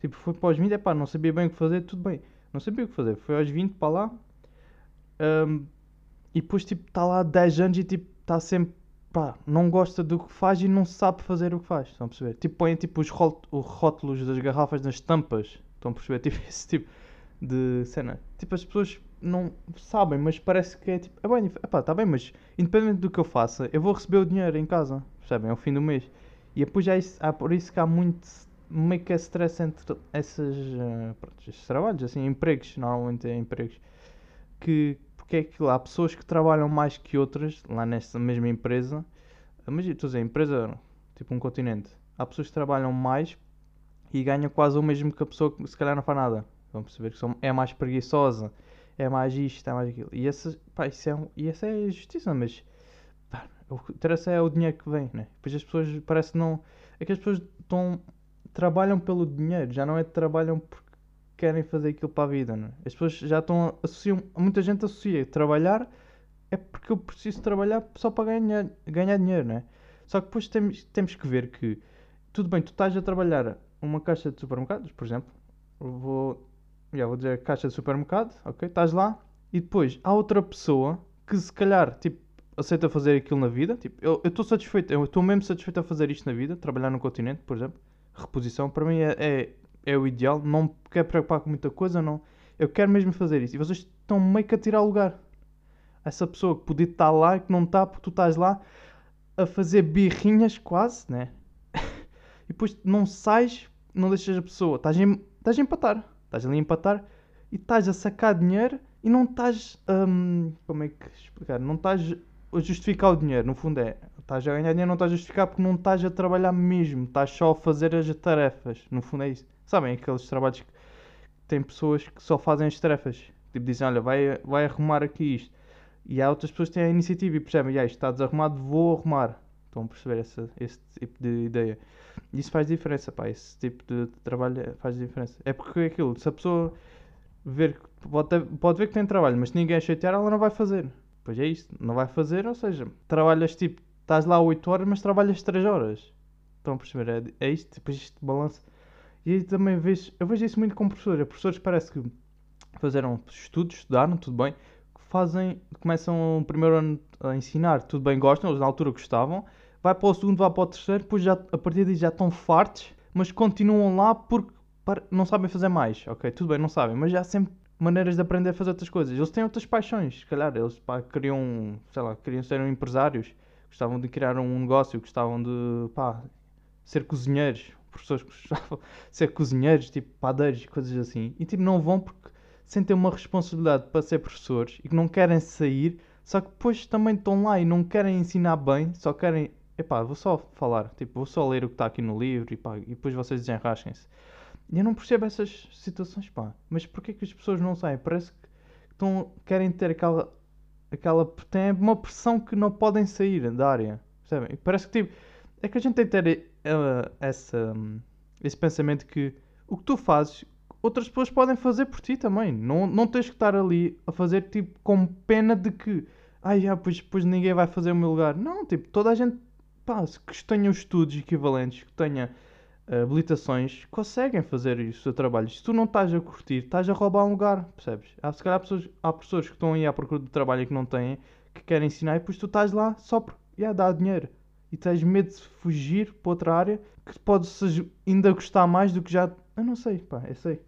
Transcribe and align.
Tipo, 0.00 0.16
foi 0.16 0.34
para 0.34 0.48
os 0.50 0.58
20, 0.58 0.72
é 0.72 0.78
pá, 0.78 0.94
não 0.94 1.06
sabia 1.06 1.32
bem 1.32 1.46
o 1.46 1.50
que 1.50 1.56
fazer, 1.56 1.82
tudo 1.82 2.02
bem. 2.02 2.20
Não 2.52 2.60
sabia 2.60 2.84
o 2.84 2.88
que 2.88 2.94
fazer. 2.94 3.16
Foi 3.16 3.36
aos 3.38 3.48
20 3.48 3.74
para 3.74 3.88
lá. 3.88 4.10
Um, 5.20 5.66
e 6.34 6.40
depois, 6.40 6.64
tipo, 6.64 6.86
está 6.86 7.04
lá 7.04 7.22
10 7.22 7.60
anos 7.60 7.78
e, 7.78 7.84
tipo, 7.84 8.06
está 8.20 8.38
sempre 8.40 8.74
pá, 9.16 9.34
não 9.46 9.70
gosta 9.70 10.04
do 10.04 10.18
que 10.18 10.30
faz 10.30 10.60
e 10.60 10.68
não 10.68 10.84
sabe 10.84 11.22
fazer 11.22 11.54
o 11.54 11.60
que 11.60 11.66
faz. 11.66 11.88
Estão 11.88 12.04
a 12.04 12.08
perceber? 12.08 12.34
Tipo, 12.34 12.56
põem 12.56 12.74
tipo 12.76 13.00
os 13.00 13.08
rótulos 13.08 14.26
das 14.26 14.38
garrafas 14.38 14.82
nas 14.82 15.00
tampas. 15.00 15.58
Estão 15.74 15.90
a 15.90 15.94
perceber? 15.94 16.18
Tipo, 16.20 16.36
esse 16.46 16.68
tipo 16.68 16.90
de 17.40 17.82
cena. 17.86 18.20
Tipo, 18.36 18.54
as 18.54 18.64
pessoas 18.64 19.00
não 19.20 19.52
sabem, 19.76 20.18
mas 20.18 20.38
parece 20.38 20.76
que 20.76 20.90
é 20.90 20.98
tipo, 20.98 21.18
é 21.22 21.28
bem, 21.28 21.48
pá, 21.48 21.82
tá 21.82 21.94
bem, 21.94 22.04
mas 22.04 22.32
independente 22.58 22.98
do 22.98 23.10
que 23.10 23.18
eu 23.18 23.24
faça, 23.24 23.70
eu 23.72 23.80
vou 23.80 23.94
receber 23.94 24.18
o 24.18 24.26
dinheiro 24.26 24.58
em 24.58 24.66
casa. 24.66 25.02
Percebem? 25.20 25.50
Ao 25.50 25.56
fim 25.56 25.72
do 25.72 25.80
mês. 25.80 26.10
E 26.54 26.64
depois 26.64 26.84
já 26.84 26.94
é, 26.94 27.00
há, 27.20 27.32
por 27.32 27.52
isso 27.52 27.72
que 27.72 27.80
há 27.80 27.86
muito 27.86 28.28
meio 28.68 29.00
que 29.02 29.12
é 29.12 29.16
stress 29.16 29.62
entre 29.62 29.96
esses, 30.12 30.56
uh, 30.56 31.14
pronto, 31.20 31.36
esses 31.48 31.66
trabalhos, 31.66 32.02
assim, 32.02 32.26
empregos, 32.26 32.76
normalmente 32.76 33.28
é 33.28 33.36
empregos 33.36 33.80
que 34.60 34.98
porque 35.26 35.36
é 35.38 35.42
que 35.42 35.66
há 35.66 35.76
pessoas 35.76 36.14
que 36.14 36.24
trabalham 36.24 36.68
mais 36.68 36.96
que 36.96 37.18
outras 37.18 37.60
lá 37.68 37.84
nesta 37.84 38.16
mesma 38.16 38.48
empresa. 38.48 39.04
Mas 39.66 39.84
estou 39.84 40.06
a 40.06 40.08
dizer, 40.08 40.20
empresa, 40.20 40.78
tipo 41.16 41.34
um 41.34 41.40
continente. 41.40 41.90
Há 42.16 42.24
pessoas 42.24 42.46
que 42.46 42.54
trabalham 42.54 42.92
mais 42.92 43.36
e 44.14 44.22
ganham 44.22 44.48
quase 44.48 44.78
o 44.78 44.82
mesmo 44.82 45.12
que 45.12 45.20
a 45.20 45.26
pessoa 45.26 45.50
que 45.50 45.66
se 45.66 45.76
calhar 45.76 45.96
não 45.96 46.02
faz 46.02 46.16
nada. 46.16 46.44
Vão 46.72 46.84
perceber 46.84 47.10
que 47.10 47.18
são, 47.18 47.36
é 47.42 47.50
mais 47.50 47.72
preguiçosa, 47.72 48.52
é 48.96 49.08
mais 49.08 49.34
isto, 49.34 49.68
é 49.68 49.72
mais 49.72 49.88
aquilo. 49.88 50.08
E 50.12 50.28
essa, 50.28 50.56
pá, 50.72 50.86
isso 50.86 51.10
é, 51.10 51.14
um, 51.16 51.28
e 51.36 51.48
essa 51.48 51.66
é 51.66 51.90
justiça, 51.90 52.32
mas 52.32 52.62
pá, 53.28 53.48
o 53.68 53.80
que 53.80 53.92
interessa 53.92 54.30
é 54.30 54.40
o 54.40 54.48
dinheiro 54.48 54.78
que 54.78 54.88
vem, 54.88 55.10
né? 55.12 55.26
Depois 55.38 55.56
as 55.56 55.64
pessoas 55.64 55.88
parece 56.06 56.38
não. 56.38 56.62
É 57.00 57.04
que 57.04 57.10
as 57.10 57.18
pessoas 57.18 57.42
estão, 57.60 58.00
trabalham 58.52 59.00
pelo 59.00 59.26
dinheiro, 59.26 59.72
já 59.72 59.84
não 59.84 59.98
é 59.98 60.04
trabalham 60.04 60.60
por 60.60 60.85
querem 61.36 61.62
fazer 61.62 61.90
aquilo 61.90 62.08
para 62.08 62.24
a 62.24 62.26
vida. 62.26 62.56
Não 62.56 62.68
é? 62.68 62.70
As 62.84 62.92
pessoas 62.92 63.12
já 63.14 63.38
estão. 63.38 63.78
Associam, 63.82 64.22
muita 64.36 64.62
gente 64.62 64.84
associa 64.84 65.24
trabalhar 65.26 65.88
é 66.50 66.56
porque 66.56 66.92
eu 66.92 66.96
preciso 66.96 67.42
trabalhar 67.42 67.84
só 67.96 68.10
para 68.10 68.38
ganhar, 68.38 68.68
ganhar 68.86 69.16
dinheiro, 69.16 69.48
não 69.48 69.56
é? 69.56 69.64
Só 70.06 70.20
que 70.20 70.26
depois 70.26 70.48
temos, 70.48 70.84
temos 70.84 71.14
que 71.14 71.26
ver 71.26 71.50
que, 71.50 71.80
tudo 72.32 72.48
bem, 72.48 72.62
tu 72.62 72.70
estás 72.70 72.96
a 72.96 73.02
trabalhar 73.02 73.58
uma 73.82 74.00
caixa 74.00 74.30
de 74.30 74.40
supermercados, 74.40 74.92
por 74.92 75.04
exemplo, 75.04 75.32
vou, 75.78 76.48
já 76.92 77.06
vou 77.06 77.16
dizer 77.16 77.42
caixa 77.42 77.68
de 77.68 77.74
supermercado, 77.74 78.34
ok? 78.44 78.68
Estás 78.68 78.92
lá 78.92 79.18
e 79.52 79.60
depois 79.60 79.98
há 80.04 80.12
outra 80.12 80.40
pessoa 80.40 81.04
que 81.26 81.36
se 81.36 81.52
calhar, 81.52 81.98
tipo, 81.98 82.20
aceita 82.56 82.88
fazer 82.88 83.16
aquilo 83.16 83.40
na 83.40 83.48
vida. 83.48 83.76
Tipo, 83.76 84.02
eu 84.02 84.20
estou 84.24 84.44
satisfeito, 84.44 84.92
eu 84.92 85.04
estou 85.04 85.22
mesmo 85.22 85.42
satisfeito 85.42 85.80
a 85.80 85.82
fazer 85.82 86.10
isto 86.10 86.26
na 86.26 86.32
vida, 86.32 86.56
trabalhar 86.56 86.90
no 86.90 86.98
continente, 86.98 87.42
por 87.44 87.56
exemplo. 87.56 87.80
Reposição, 88.14 88.70
para 88.70 88.84
mim 88.84 89.00
é, 89.00 89.16
é, 89.18 89.50
é 89.86 89.96
o 89.96 90.06
ideal. 90.06 90.42
Não 90.42 90.74
quero 90.90 91.06
preocupar 91.08 91.40
com 91.40 91.48
muita 91.48 91.70
coisa, 91.70 92.02
não. 92.02 92.20
Eu 92.58 92.68
quero 92.68 92.90
mesmo 92.90 93.12
fazer 93.12 93.40
isso. 93.42 93.54
E 93.54 93.58
vocês 93.58 93.78
estão 93.78 94.18
meio 94.18 94.44
que 94.44 94.54
a 94.54 94.58
tirar 94.58 94.82
o 94.82 94.86
lugar. 94.86 95.18
Essa 96.04 96.26
pessoa 96.26 96.58
que 96.58 96.64
podia 96.64 96.86
estar 96.86 97.10
lá 97.10 97.36
e 97.36 97.40
que 97.40 97.50
não 97.50 97.64
está, 97.64 97.86
porque 97.86 98.02
tu 98.02 98.10
estás 98.10 98.36
lá 98.36 98.60
a 99.36 99.46
fazer 99.46 99.82
birrinhas 99.82 100.58
quase, 100.58 101.04
né? 101.08 101.30
e 102.44 102.48
depois 102.48 102.76
não 102.84 103.06
sais, 103.06 103.68
não 103.94 104.08
deixas 104.08 104.36
a 104.36 104.42
pessoa. 104.42 104.76
Estás, 104.76 104.98
em, 104.98 105.20
estás 105.38 105.58
a 105.58 105.62
empatar. 105.62 106.04
Estás 106.24 106.44
ali 106.44 106.56
a 106.56 106.60
empatar 106.60 107.04
e 107.52 107.56
estás 107.56 107.88
a 107.88 107.92
sacar 107.92 108.34
dinheiro 108.34 108.80
e 109.02 109.08
não 109.08 109.24
estás. 109.24 109.78
Hum, 109.88 110.52
como 110.66 110.82
é 110.82 110.88
que 110.88 111.06
explicar? 111.14 111.60
Não 111.60 111.74
estás 111.74 112.14
a 112.52 112.60
justificar 112.60 113.12
o 113.12 113.16
dinheiro. 113.16 113.46
No 113.46 113.54
fundo 113.54 113.78
é. 113.78 113.96
Estás 114.26 114.48
a 114.48 114.54
ganhar 114.54 114.72
dinheiro, 114.72 114.88
não 114.88 114.94
estás 114.94 115.12
a 115.12 115.14
justificar 115.14 115.46
porque 115.46 115.62
não 115.62 115.76
estás 115.76 116.04
a 116.04 116.10
trabalhar 116.10 116.50
mesmo. 116.50 117.04
Estás 117.04 117.30
só 117.30 117.52
a 117.52 117.54
fazer 117.54 117.94
as 117.94 118.12
tarefas. 118.16 118.84
No 118.90 119.00
fundo 119.00 119.22
é 119.22 119.28
isso. 119.28 119.46
Sabem 119.64 119.94
aqueles 119.94 120.26
trabalhos 120.26 120.58
que 120.62 120.66
tem 121.46 121.62
pessoas 121.62 122.08
que 122.08 122.20
só 122.20 122.36
fazem 122.36 122.66
as 122.66 122.80
tarefas. 122.80 123.22
Tipo, 123.52 123.64
dizem: 123.64 123.86
Olha, 123.86 124.00
vai, 124.00 124.36
vai 124.44 124.64
arrumar 124.64 125.04
aqui 125.04 125.36
isto. 125.36 125.54
E 126.04 126.20
há 126.20 126.28
outras 126.28 126.50
pessoas 126.50 126.70
que 126.70 126.74
têm 126.74 126.82
a 126.82 126.88
iniciativa 126.88 127.36
e 127.36 127.40
percebem: 127.40 127.78
ah, 127.78 127.84
isto 127.84 127.94
está 127.94 128.10
desarrumado, 128.10 128.60
vou 128.60 128.98
arrumar. 128.98 129.40
Estão 129.66 129.84
a 129.84 129.86
perceber 129.86 130.18
essa, 130.18 130.50
esse 130.58 130.80
tipo 130.98 131.22
de 131.22 131.44
ideia. 131.44 131.78
Isso 132.32 132.50
faz 132.50 132.66
diferença, 132.66 133.12
pá. 133.12 133.28
Esse 133.28 133.56
tipo 133.60 133.84
de 133.86 134.08
trabalho 134.24 134.74
faz 134.80 134.98
diferença. 134.98 135.38
É 135.44 135.52
porque 135.52 135.78
é 135.78 135.86
aquilo, 135.86 136.18
se 136.18 136.28
a 136.28 136.32
pessoa 136.32 136.72
ver 137.44 137.78
pode, 138.10 138.40
pode 138.58 138.78
ver 138.78 138.88
que 138.88 138.94
tem 138.94 139.06
trabalho, 139.06 139.36
mas 139.36 139.50
se 139.50 139.54
ninguém 139.54 139.76
a 139.76 139.80
chatear, 139.80 140.14
ela 140.14 140.28
não 140.28 140.38
vai 140.38 140.50
fazer. 140.50 140.90
Pois 141.22 141.38
é 141.38 141.46
isso, 141.46 141.68
não 141.78 141.94
vai 141.94 142.08
fazer, 142.08 142.44
ou 142.44 142.54
seja, 142.54 142.88
trabalhas 143.06 143.54
tipo, 143.54 143.82
estás 144.06 144.24
lá 144.24 144.40
8 144.40 144.70
horas, 144.70 144.86
mas 144.86 145.02
trabalhas 145.02 145.42
3 145.42 145.66
horas. 145.66 146.14
Estão 146.58 146.74
a 146.74 146.76
perceber? 146.76 147.34
É, 147.40 147.46
é 147.46 147.50
isto, 147.50 147.74
depois 147.74 147.96
isto 147.96 148.24
balanço. 148.24 148.64
E 149.24 149.32
aí 149.32 149.42
também 149.42 149.76
vejo, 149.78 150.12
eu 150.20 150.26
vejo 150.28 150.44
isso 150.44 150.58
muito 150.60 150.76
com 150.76 150.88
professores. 150.88 151.26
Professores 151.26 151.58
parece 151.58 151.90
que 151.90 152.00
fizeram 152.80 153.20
estudos, 153.28 153.78
estudaram, 153.78 154.16
tudo 154.16 154.44
bem, 154.44 154.54
fazem, 155.08 155.60
começam 155.80 156.38
o 156.38 156.44
primeiro 156.44 156.76
ano 156.76 157.00
a 157.20 157.34
ensinar, 157.34 157.82
tudo 157.82 158.04
bem, 158.04 158.18
gostam, 158.18 158.50
eles 158.50 158.60
na 158.60 158.66
altura 158.66 158.90
gostavam, 158.90 159.44
vai 159.82 159.94
para 159.94 160.08
o 160.08 160.14
segundo, 160.14 160.38
vai 160.38 160.50
para 160.50 160.62
o 160.62 160.66
terceiro, 160.66 161.02
depois 161.02 161.22
já, 161.22 161.32
a 161.32 161.58
partir 161.58 161.84
daí 161.84 161.96
já 161.96 162.08
estão 162.08 162.30
fartos, 162.30 162.92
mas 163.12 163.32
continuam 163.32 163.96
lá 163.96 164.14
porque 164.14 164.52
não 165.10 165.24
sabem 165.24 165.48
fazer 165.48 165.68
mais, 165.68 166.06
ok? 166.06 166.30
Tudo 166.30 166.48
bem, 166.48 166.58
não 166.58 166.68
sabem, 166.68 166.94
mas 166.94 167.10
já 167.10 167.20
há 167.20 167.24
sempre 167.24 167.52
maneiras 167.78 168.14
de 168.14 168.22
aprender 168.22 168.50
a 168.50 168.54
fazer 168.54 168.70
outras 168.70 168.88
coisas. 168.88 169.16
Eles 169.16 169.30
têm 169.30 169.42
outras 169.42 169.66
paixões, 169.66 170.20
se 170.20 170.26
calhar, 170.26 170.54
eles 170.56 170.78
pá, 170.78 171.02
queriam, 171.02 171.80
sei 171.92 172.02
lá, 172.02 172.14
queriam 172.14 172.42
ser 172.42 172.60
empresários, 172.60 173.34
gostavam 173.68 174.00
de 174.00 174.08
criar 174.08 174.38
um 174.38 174.60
negócio, 174.60 175.00
gostavam 175.00 175.42
de, 175.42 175.88
pá, 175.94 176.22
ser 176.84 177.04
cozinheiros, 177.06 177.72
professores 177.90 178.22
que 178.22 178.30
gostavam 178.30 178.78
de 178.78 179.16
ser 179.16 179.28
cozinheiros, 179.28 179.90
tipo 179.90 180.08
padeiros, 180.20 180.64
coisas 180.66 180.96
assim, 180.96 181.34
e 181.38 181.44
tipo, 181.44 181.62
não 181.62 181.80
vão 181.80 182.00
porque 182.00 182.30
sentem 182.64 182.94
uma 182.94 183.10
responsabilidade 183.10 183.88
para 183.90 184.02
ser 184.02 184.18
professores 184.18 184.78
e 184.84 184.88
que 184.88 184.94
não 184.94 185.08
querem 185.08 185.40
sair, 185.40 186.00
só 186.24 186.40
que 186.40 186.48
depois 186.48 186.86
também 186.86 187.14
estão 187.14 187.44
lá 187.44 187.60
e 187.60 187.64
não 187.64 187.84
querem 187.84 188.18
ensinar 188.18 188.56
bem, 188.56 188.92
só 188.94 189.12
querem, 189.12 189.50
epá, 189.78 190.02
vou 190.02 190.16
só 190.16 190.38
falar, 190.54 190.90
tipo, 190.96 191.12
vou 191.14 191.26
só 191.26 191.48
ler 191.48 191.64
o 191.64 191.68
que 191.68 191.74
está 191.74 191.86
aqui 191.86 192.02
no 192.02 192.18
livro 192.18 192.52
e, 192.52 192.56
pá, 192.56 192.78
e 192.78 192.86
depois 192.86 193.14
vocês 193.14 193.40
desenrasquem-se. 193.40 194.08
Eu 194.72 194.82
não 194.82 194.94
percebo 194.94 195.24
essas 195.24 195.68
situações, 195.72 196.28
pá. 196.28 196.52
Mas 196.68 196.84
porquê 196.84 197.12
que 197.12 197.24
as 197.24 197.32
pessoas 197.32 197.60
não 197.60 197.76
saem? 197.76 197.98
Parece 197.98 198.32
que 198.32 198.48
estão, 198.90 199.30
querem 199.44 199.70
ter 199.70 199.92
aquela, 199.92 200.32
aquela. 200.90 201.24
tem 201.50 201.72
uma 201.72 201.96
pressão 201.96 202.38
que 202.38 202.56
não 202.56 202.70
podem 202.70 203.06
sair 203.06 203.50
da 203.50 203.68
área. 203.68 204.00
Percebem? 204.20 204.56
Parece 204.62 204.86
que 204.88 205.02
tipo. 205.02 205.12
É 205.62 205.68
que 205.68 205.78
a 205.78 205.80
gente 205.80 205.94
tem 205.94 206.06
que 206.06 206.22
ter 206.22 206.50
uh, 206.66 207.10
essa, 207.18 207.72
um, 207.76 207.98
esse 208.44 208.56
pensamento 208.56 209.06
que 209.06 209.34
o 209.66 209.76
que 209.76 209.84
tu 209.84 209.96
fazes, 209.96 210.44
outras 210.82 211.08
pessoas 211.08 211.30
podem 211.30 211.56
fazer 211.56 211.86
por 211.86 212.00
ti 212.00 212.16
também. 212.16 212.52
Não, 212.52 212.86
não 212.86 213.06
tens 213.06 213.26
que 213.26 213.34
estar 213.34 213.56
ali 213.56 213.98
a 214.06 214.12
fazer 214.12 214.42
tipo 214.42 214.78
com 214.82 215.06
pena 215.06 215.56
de 215.56 215.70
que. 215.70 216.06
Ai, 216.42 216.66
ah, 216.68 216.76
pois, 216.76 217.00
pois 217.00 217.24
ninguém 217.24 217.54
vai 217.54 217.66
fazer 217.66 217.90
o 217.90 217.96
meu 217.96 218.10
lugar. 218.10 218.36
Não, 218.36 218.64
tipo, 218.64 218.88
toda 218.88 219.10
a 219.10 219.14
gente. 219.14 219.36
Pá, 219.84 220.04
que 220.04 220.44
tenha 220.44 220.68
estudos 220.68 221.16
equivalentes, 221.16 221.84
que 221.84 221.92
tenha 221.92 222.30
habilitações 222.86 223.84
conseguem 223.90 224.42
fazer 224.42 224.78
o 224.78 224.92
seu 224.92 225.12
trabalho. 225.12 225.48
Se 225.48 225.62
tu 225.62 225.72
não 225.72 225.84
estás 225.84 226.14
a 226.14 226.20
curtir, 226.20 226.64
estás 226.64 226.88
a 226.88 226.92
roubar 226.92 227.24
um 227.24 227.30
lugar, 227.30 227.64
percebes? 227.74 228.10
Há, 228.22 228.32
se 228.32 228.42
calhar 228.42 228.60
pessoas, 228.60 228.88
há 229.02 229.12
pessoas 229.12 229.46
que 229.46 229.54
estão 229.54 229.72
aí 229.72 229.86
à 229.86 229.92
procura 229.92 230.20
de 230.20 230.30
trabalho 230.30 230.62
e 230.62 230.66
que 230.66 230.74
não 230.74 230.84
têm, 230.84 231.18
que 231.52 231.62
querem 231.62 231.86
ensinar, 231.86 232.16
e 232.16 232.18
depois 232.20 232.38
tu 232.38 232.46
estás 232.46 232.72
lá 232.72 232.94
só 232.98 233.20
por 233.20 233.36
yeah, 233.58 233.76
dar 233.76 233.92
dinheiro. 233.92 234.28
E 234.70 234.76
tens 234.76 235.02
medo 235.02 235.30
de 235.30 235.42
fugir 235.42 236.12
para 236.14 236.30
outra 236.30 236.54
área 236.54 236.80
que 237.04 237.18
pode 237.18 237.48
ainda 238.06 238.32
gostar 238.32 238.66
mais 238.66 238.92
do 238.92 239.02
que 239.02 239.12
já. 239.12 239.30
Eu 239.56 239.64
não 239.64 239.76
sei, 239.76 239.98
pá, 239.98 240.22
eu 240.28 240.34
sei. 240.34 240.60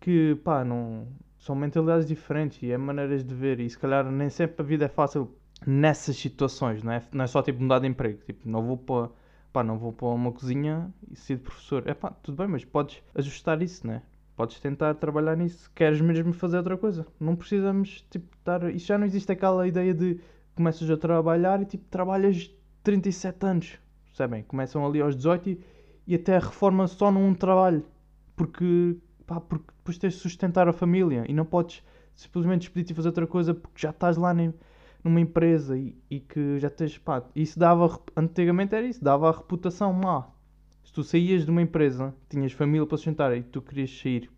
Que, 0.00 0.36
pá, 0.44 0.64
não. 0.64 1.06
São 1.38 1.54
mentalidades 1.54 2.06
diferentes 2.06 2.62
e 2.62 2.70
é 2.72 2.78
maneiras 2.78 3.22
de 3.22 3.34
ver, 3.34 3.60
e 3.60 3.68
se 3.68 3.78
calhar 3.78 4.10
nem 4.10 4.30
sempre 4.30 4.62
a 4.62 4.64
vida 4.64 4.86
é 4.86 4.88
fácil 4.88 5.30
nessas 5.66 6.16
situações, 6.16 6.82
não 6.82 6.92
é, 6.92 7.02
não 7.12 7.24
é 7.24 7.26
só 7.26 7.42
tipo 7.42 7.60
mudar 7.62 7.80
de 7.80 7.86
emprego. 7.86 8.18
Tipo, 8.24 8.48
não 8.48 8.62
vou 8.62 8.78
para 8.78 9.10
pá, 9.54 9.62
não 9.62 9.78
vou 9.78 9.92
para 9.92 10.08
uma 10.08 10.32
cozinha 10.32 10.92
e 11.08 11.14
ser 11.14 11.38
professor. 11.38 11.84
É 11.86 11.94
pá, 11.94 12.10
tudo 12.10 12.36
bem, 12.36 12.48
mas 12.48 12.64
podes 12.64 13.00
ajustar 13.14 13.62
isso, 13.62 13.86
né? 13.86 14.02
Podes 14.34 14.58
tentar 14.58 14.94
trabalhar 14.94 15.36
nisso. 15.36 15.70
Queres 15.72 16.00
mesmo 16.00 16.32
fazer 16.32 16.56
outra 16.56 16.76
coisa. 16.76 17.06
Não 17.20 17.36
precisamos, 17.36 18.04
tipo, 18.10 18.26
estar. 18.36 18.64
Isso 18.74 18.86
já 18.86 18.98
não 18.98 19.06
existe 19.06 19.30
aquela 19.30 19.64
ideia 19.68 19.94
de 19.94 20.20
começas 20.56 20.90
a 20.90 20.96
trabalhar 20.96 21.62
e, 21.62 21.66
tipo, 21.66 21.84
trabalhas 21.88 22.52
37 22.82 23.46
anos. 23.46 23.78
Percebem? 24.06 24.42
Começam 24.42 24.84
ali 24.84 25.00
aos 25.00 25.14
18 25.14 25.50
e, 25.50 25.60
e 26.04 26.16
até 26.16 26.36
reforma 26.36 26.88
só 26.88 27.12
num 27.12 27.32
trabalho. 27.32 27.86
Porque, 28.34 28.96
pá, 29.24 29.40
porque 29.40 29.72
depois 29.78 29.96
tens 29.98 30.14
de 30.14 30.18
sustentar 30.18 30.66
a 30.66 30.72
família 30.72 31.24
e 31.28 31.32
não 31.32 31.44
podes 31.44 31.80
simplesmente 32.16 32.62
despedir-te 32.62 32.90
e 32.90 32.94
fazer 32.96 33.08
outra 33.08 33.26
coisa 33.26 33.54
porque 33.54 33.80
já 33.80 33.90
estás 33.90 34.16
lá 34.16 34.34
nem 34.34 34.52
numa 35.04 35.20
empresa 35.20 35.76
e, 35.76 35.94
e, 36.10 36.18
que 36.18 36.58
já 36.58 36.70
tens, 36.70 36.96
pá, 36.96 37.22
isso 37.36 37.58
dava, 37.58 38.00
antigamente 38.16 38.74
era 38.74 38.86
isso, 38.86 39.04
dava 39.04 39.28
a 39.28 39.32
reputação 39.32 39.92
má. 39.92 40.26
Se 40.82 40.92
tu 40.92 41.04
saías 41.04 41.44
de 41.44 41.50
uma 41.50 41.60
empresa, 41.60 42.14
tinhas 42.28 42.52
família 42.52 42.86
para 42.86 42.96
sustentar 42.96 43.36
e 43.36 43.42
tu 43.42 43.60
querias 43.60 43.90
sair, 43.90 44.30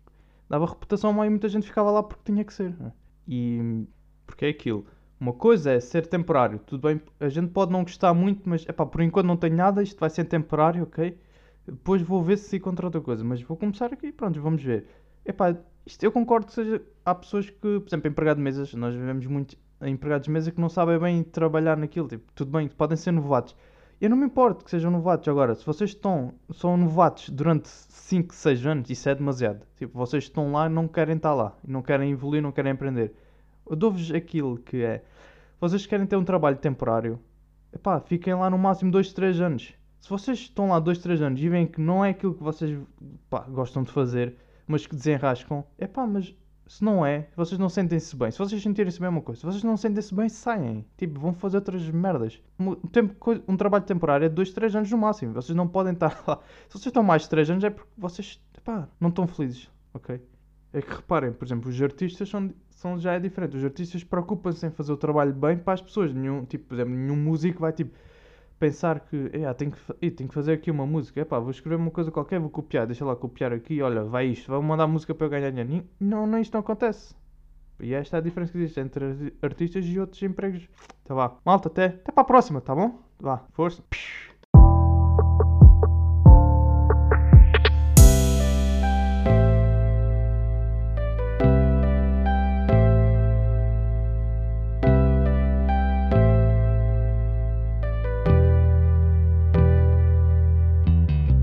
dava 0.49 0.65
reputação 0.65 1.13
má 1.13 1.25
e 1.25 1.29
muita 1.29 1.47
gente 1.47 1.65
ficava 1.65 1.89
lá 1.89 2.03
porque 2.03 2.23
tinha 2.25 2.43
que 2.43 2.53
ser. 2.53 2.75
Né? 2.77 2.91
E 3.27 3.85
porque 4.25 4.45
é 4.45 4.49
aquilo. 4.49 4.85
Uma 5.19 5.33
coisa 5.33 5.71
é 5.71 5.79
ser 5.79 6.05
temporário, 6.05 6.59
tudo 6.59 6.87
bem, 6.87 7.01
a 7.19 7.29
gente 7.29 7.47
pode 7.51 7.71
não 7.71 7.81
gostar 7.81 8.13
muito, 8.13 8.47
mas 8.47 8.65
é 8.67 8.71
pá, 8.71 8.85
por 8.85 9.01
enquanto 9.01 9.25
não 9.25 9.37
tenho 9.37 9.55
nada, 9.55 9.81
isto 9.81 9.99
vai 9.99 10.09
ser 10.09 10.25
temporário, 10.25 10.83
ok? 10.83 11.17
Depois 11.65 12.01
vou 12.01 12.21
ver 12.21 12.37
se 12.37 12.57
encontro 12.57 12.85
outra 12.85 13.01
coisa, 13.01 13.23
mas 13.23 13.41
vou 13.41 13.57
começar 13.57 13.91
aqui, 13.91 14.11
pronto, 14.11 14.39
vamos 14.39 14.61
ver. 14.61 14.85
Epá, 15.25 15.57
isto 15.85 16.03
eu 16.03 16.11
concordo 16.11 16.45
que 16.45 16.53
seja. 16.53 16.81
Há 17.03 17.15
pessoas 17.15 17.49
que, 17.49 17.79
por 17.79 17.87
exemplo, 17.87 18.09
empregado 18.09 18.37
de 18.37 18.43
mesas, 18.43 18.73
nós 18.73 18.93
vivemos 18.93 19.25
muito 19.25 19.57
empregados 19.81 20.25
de 20.25 20.31
mesa 20.31 20.51
que 20.51 20.59
não 20.59 20.69
sabem 20.69 20.99
bem 20.99 21.23
trabalhar 21.23 21.77
naquilo. 21.77 22.07
Tipo, 22.07 22.31
tudo 22.33 22.51
bem, 22.51 22.67
podem 22.67 22.97
ser 22.97 23.11
novatos. 23.11 23.55
Eu 23.99 24.09
não 24.09 24.17
me 24.17 24.25
importo 24.25 24.63
que 24.63 24.71
sejam 24.71 24.91
novatos. 24.91 25.27
Agora, 25.27 25.55
se 25.55 25.65
vocês 25.65 25.89
estão, 25.91 26.33
são 26.51 26.77
novatos 26.77 27.29
durante 27.29 27.67
5, 27.67 28.33
6 28.33 28.65
anos, 28.65 28.89
isso 28.89 29.09
é 29.09 29.15
demasiado. 29.15 29.65
Tipo, 29.75 29.97
vocês 29.97 30.25
estão 30.25 30.51
lá 30.51 30.67
e 30.67 30.69
não 30.69 30.87
querem 30.87 31.15
estar 31.15 31.33
lá. 31.33 31.57
Não 31.67 31.81
querem 31.81 32.11
evoluir, 32.11 32.41
não 32.41 32.51
querem 32.51 32.71
aprender. 32.71 33.13
Eu 33.67 33.75
dou-vos 33.75 34.11
aquilo 34.11 34.57
que 34.57 34.83
é. 34.83 35.03
Vocês 35.59 35.85
querem 35.85 36.05
ter 36.05 36.15
um 36.15 36.23
trabalho 36.23 36.57
temporário. 36.57 37.19
Epá, 37.73 37.99
fiquem 37.99 38.33
lá 38.35 38.49
no 38.49 38.57
máximo 38.57 38.91
2, 38.91 39.13
3 39.13 39.41
anos. 39.41 39.73
Se 39.99 40.09
vocês 40.09 40.37
estão 40.39 40.69
lá 40.69 40.79
2, 40.79 40.99
3 40.99 41.21
anos 41.21 41.41
e 41.41 41.49
veem 41.49 41.67
que 41.67 41.81
não 41.81 42.05
é 42.05 42.11
aquilo 42.11 42.35
que 42.35 42.43
vocês 42.43 42.79
pá, 43.29 43.41
gostam 43.41 43.83
de 43.83 43.91
fazer, 43.91 44.35
mas 44.67 44.85
que 44.85 44.95
desenrascam, 44.95 45.65
epá, 45.77 46.05
mas 46.05 46.35
se 46.67 46.83
não 46.83 47.05
é, 47.05 47.27
vocês 47.35 47.57
não 47.57 47.69
sentem-se 47.69 48.15
bem. 48.15 48.29
Se 48.29 48.37
vocês 48.37 48.61
sentirem-se 48.61 48.99
bem, 48.99 49.07
é 49.07 49.09
uma 49.09 49.21
coisa. 49.21 49.39
Se 49.39 49.45
vocês 49.45 49.63
não 49.63 49.77
sentem-se 49.77 50.13
bem, 50.13 50.27
saem. 50.27 50.85
Tipo, 50.97 51.19
vão 51.19 51.33
fazer 51.33 51.57
outras 51.57 51.89
merdas. 51.89 52.41
Um, 52.59 52.75
tempo, 52.75 53.15
um 53.47 53.55
trabalho 53.55 53.85
temporário 53.85 54.25
é 54.25 54.29
2, 54.29 54.51
3 54.51 54.75
anos 54.75 54.91
no 54.91 54.97
máximo. 54.97 55.33
Vocês 55.33 55.55
não 55.55 55.67
podem 55.67 55.93
estar 55.93 56.23
lá. 56.27 56.39
Se 56.67 56.73
vocês 56.73 56.87
estão 56.87 57.03
mais 57.03 57.23
de 57.23 57.29
3 57.29 57.51
anos 57.51 57.63
é 57.63 57.69
porque 57.69 57.89
vocês, 57.97 58.41
epá, 58.57 58.87
não 58.99 59.09
estão 59.09 59.25
felizes. 59.25 59.69
Ok? 59.93 60.21
É 60.73 60.81
que 60.81 60.93
reparem, 60.93 61.31
por 61.31 61.45
exemplo, 61.45 61.69
os 61.69 61.81
artistas 61.81 62.27
são, 62.27 62.53
são 62.69 62.99
já 62.99 63.13
é 63.13 63.19
diferente. 63.19 63.55
Os 63.55 63.63
artistas 63.63 64.03
preocupam-se 64.03 64.65
em 64.65 64.69
fazer 64.69 64.91
o 64.91 64.97
trabalho 64.97 65.33
bem 65.33 65.57
para 65.57 65.73
as 65.73 65.81
pessoas. 65.81 66.13
Nenhum, 66.13 66.43
tipo, 66.43 66.65
por 66.65 66.75
exemplo, 66.75 66.93
nenhum 66.93 67.15
músico 67.15 67.61
vai 67.61 67.71
tipo 67.71 67.97
pensar 68.59 68.99
que 69.01 69.29
é, 69.33 69.53
tenho, 69.53 69.71
que, 69.71 70.11
tenho 70.11 70.27
que 70.29 70.33
fazer 70.33 70.53
aqui 70.53 70.71
uma 70.71 70.85
música, 70.85 71.21
epá, 71.21 71.39
vou 71.39 71.51
escrever 71.51 71.75
uma 71.75 71.91
coisa 71.91 72.11
qualquer, 72.11 72.39
vou 72.39 72.49
copiar, 72.49 72.85
deixa 72.85 73.05
lá 73.05 73.15
copiar 73.15 73.53
aqui, 73.53 73.81
olha, 73.81 74.03
vai 74.03 74.27
isto, 74.27 74.51
vou 74.51 74.61
mandar 74.61 74.87
música 74.87 75.13
para 75.13 75.25
eu 75.25 75.29
ganhar 75.29 75.51
dinheiro. 75.51 75.85
Não, 75.99 76.25
não, 76.25 76.39
isto 76.39 76.53
não 76.53 76.61
acontece. 76.61 77.15
E 77.79 77.93
esta 77.93 78.17
é 78.17 78.19
a 78.19 78.23
diferença 78.23 78.51
que 78.51 78.57
existe 78.57 78.79
entre 78.79 79.33
artistas 79.41 79.85
e 79.85 79.99
outros 79.99 80.21
empregos. 80.23 80.67
Tá 81.03 81.13
vá. 81.13 81.37
Malta, 81.45 81.67
até, 81.69 81.85
até 81.85 82.11
para 82.11 82.21
a 82.21 82.25
próxima, 82.25 82.59
tá 82.59 82.73
bom? 82.73 82.99
Vá, 83.19 83.45
força. 83.51 83.83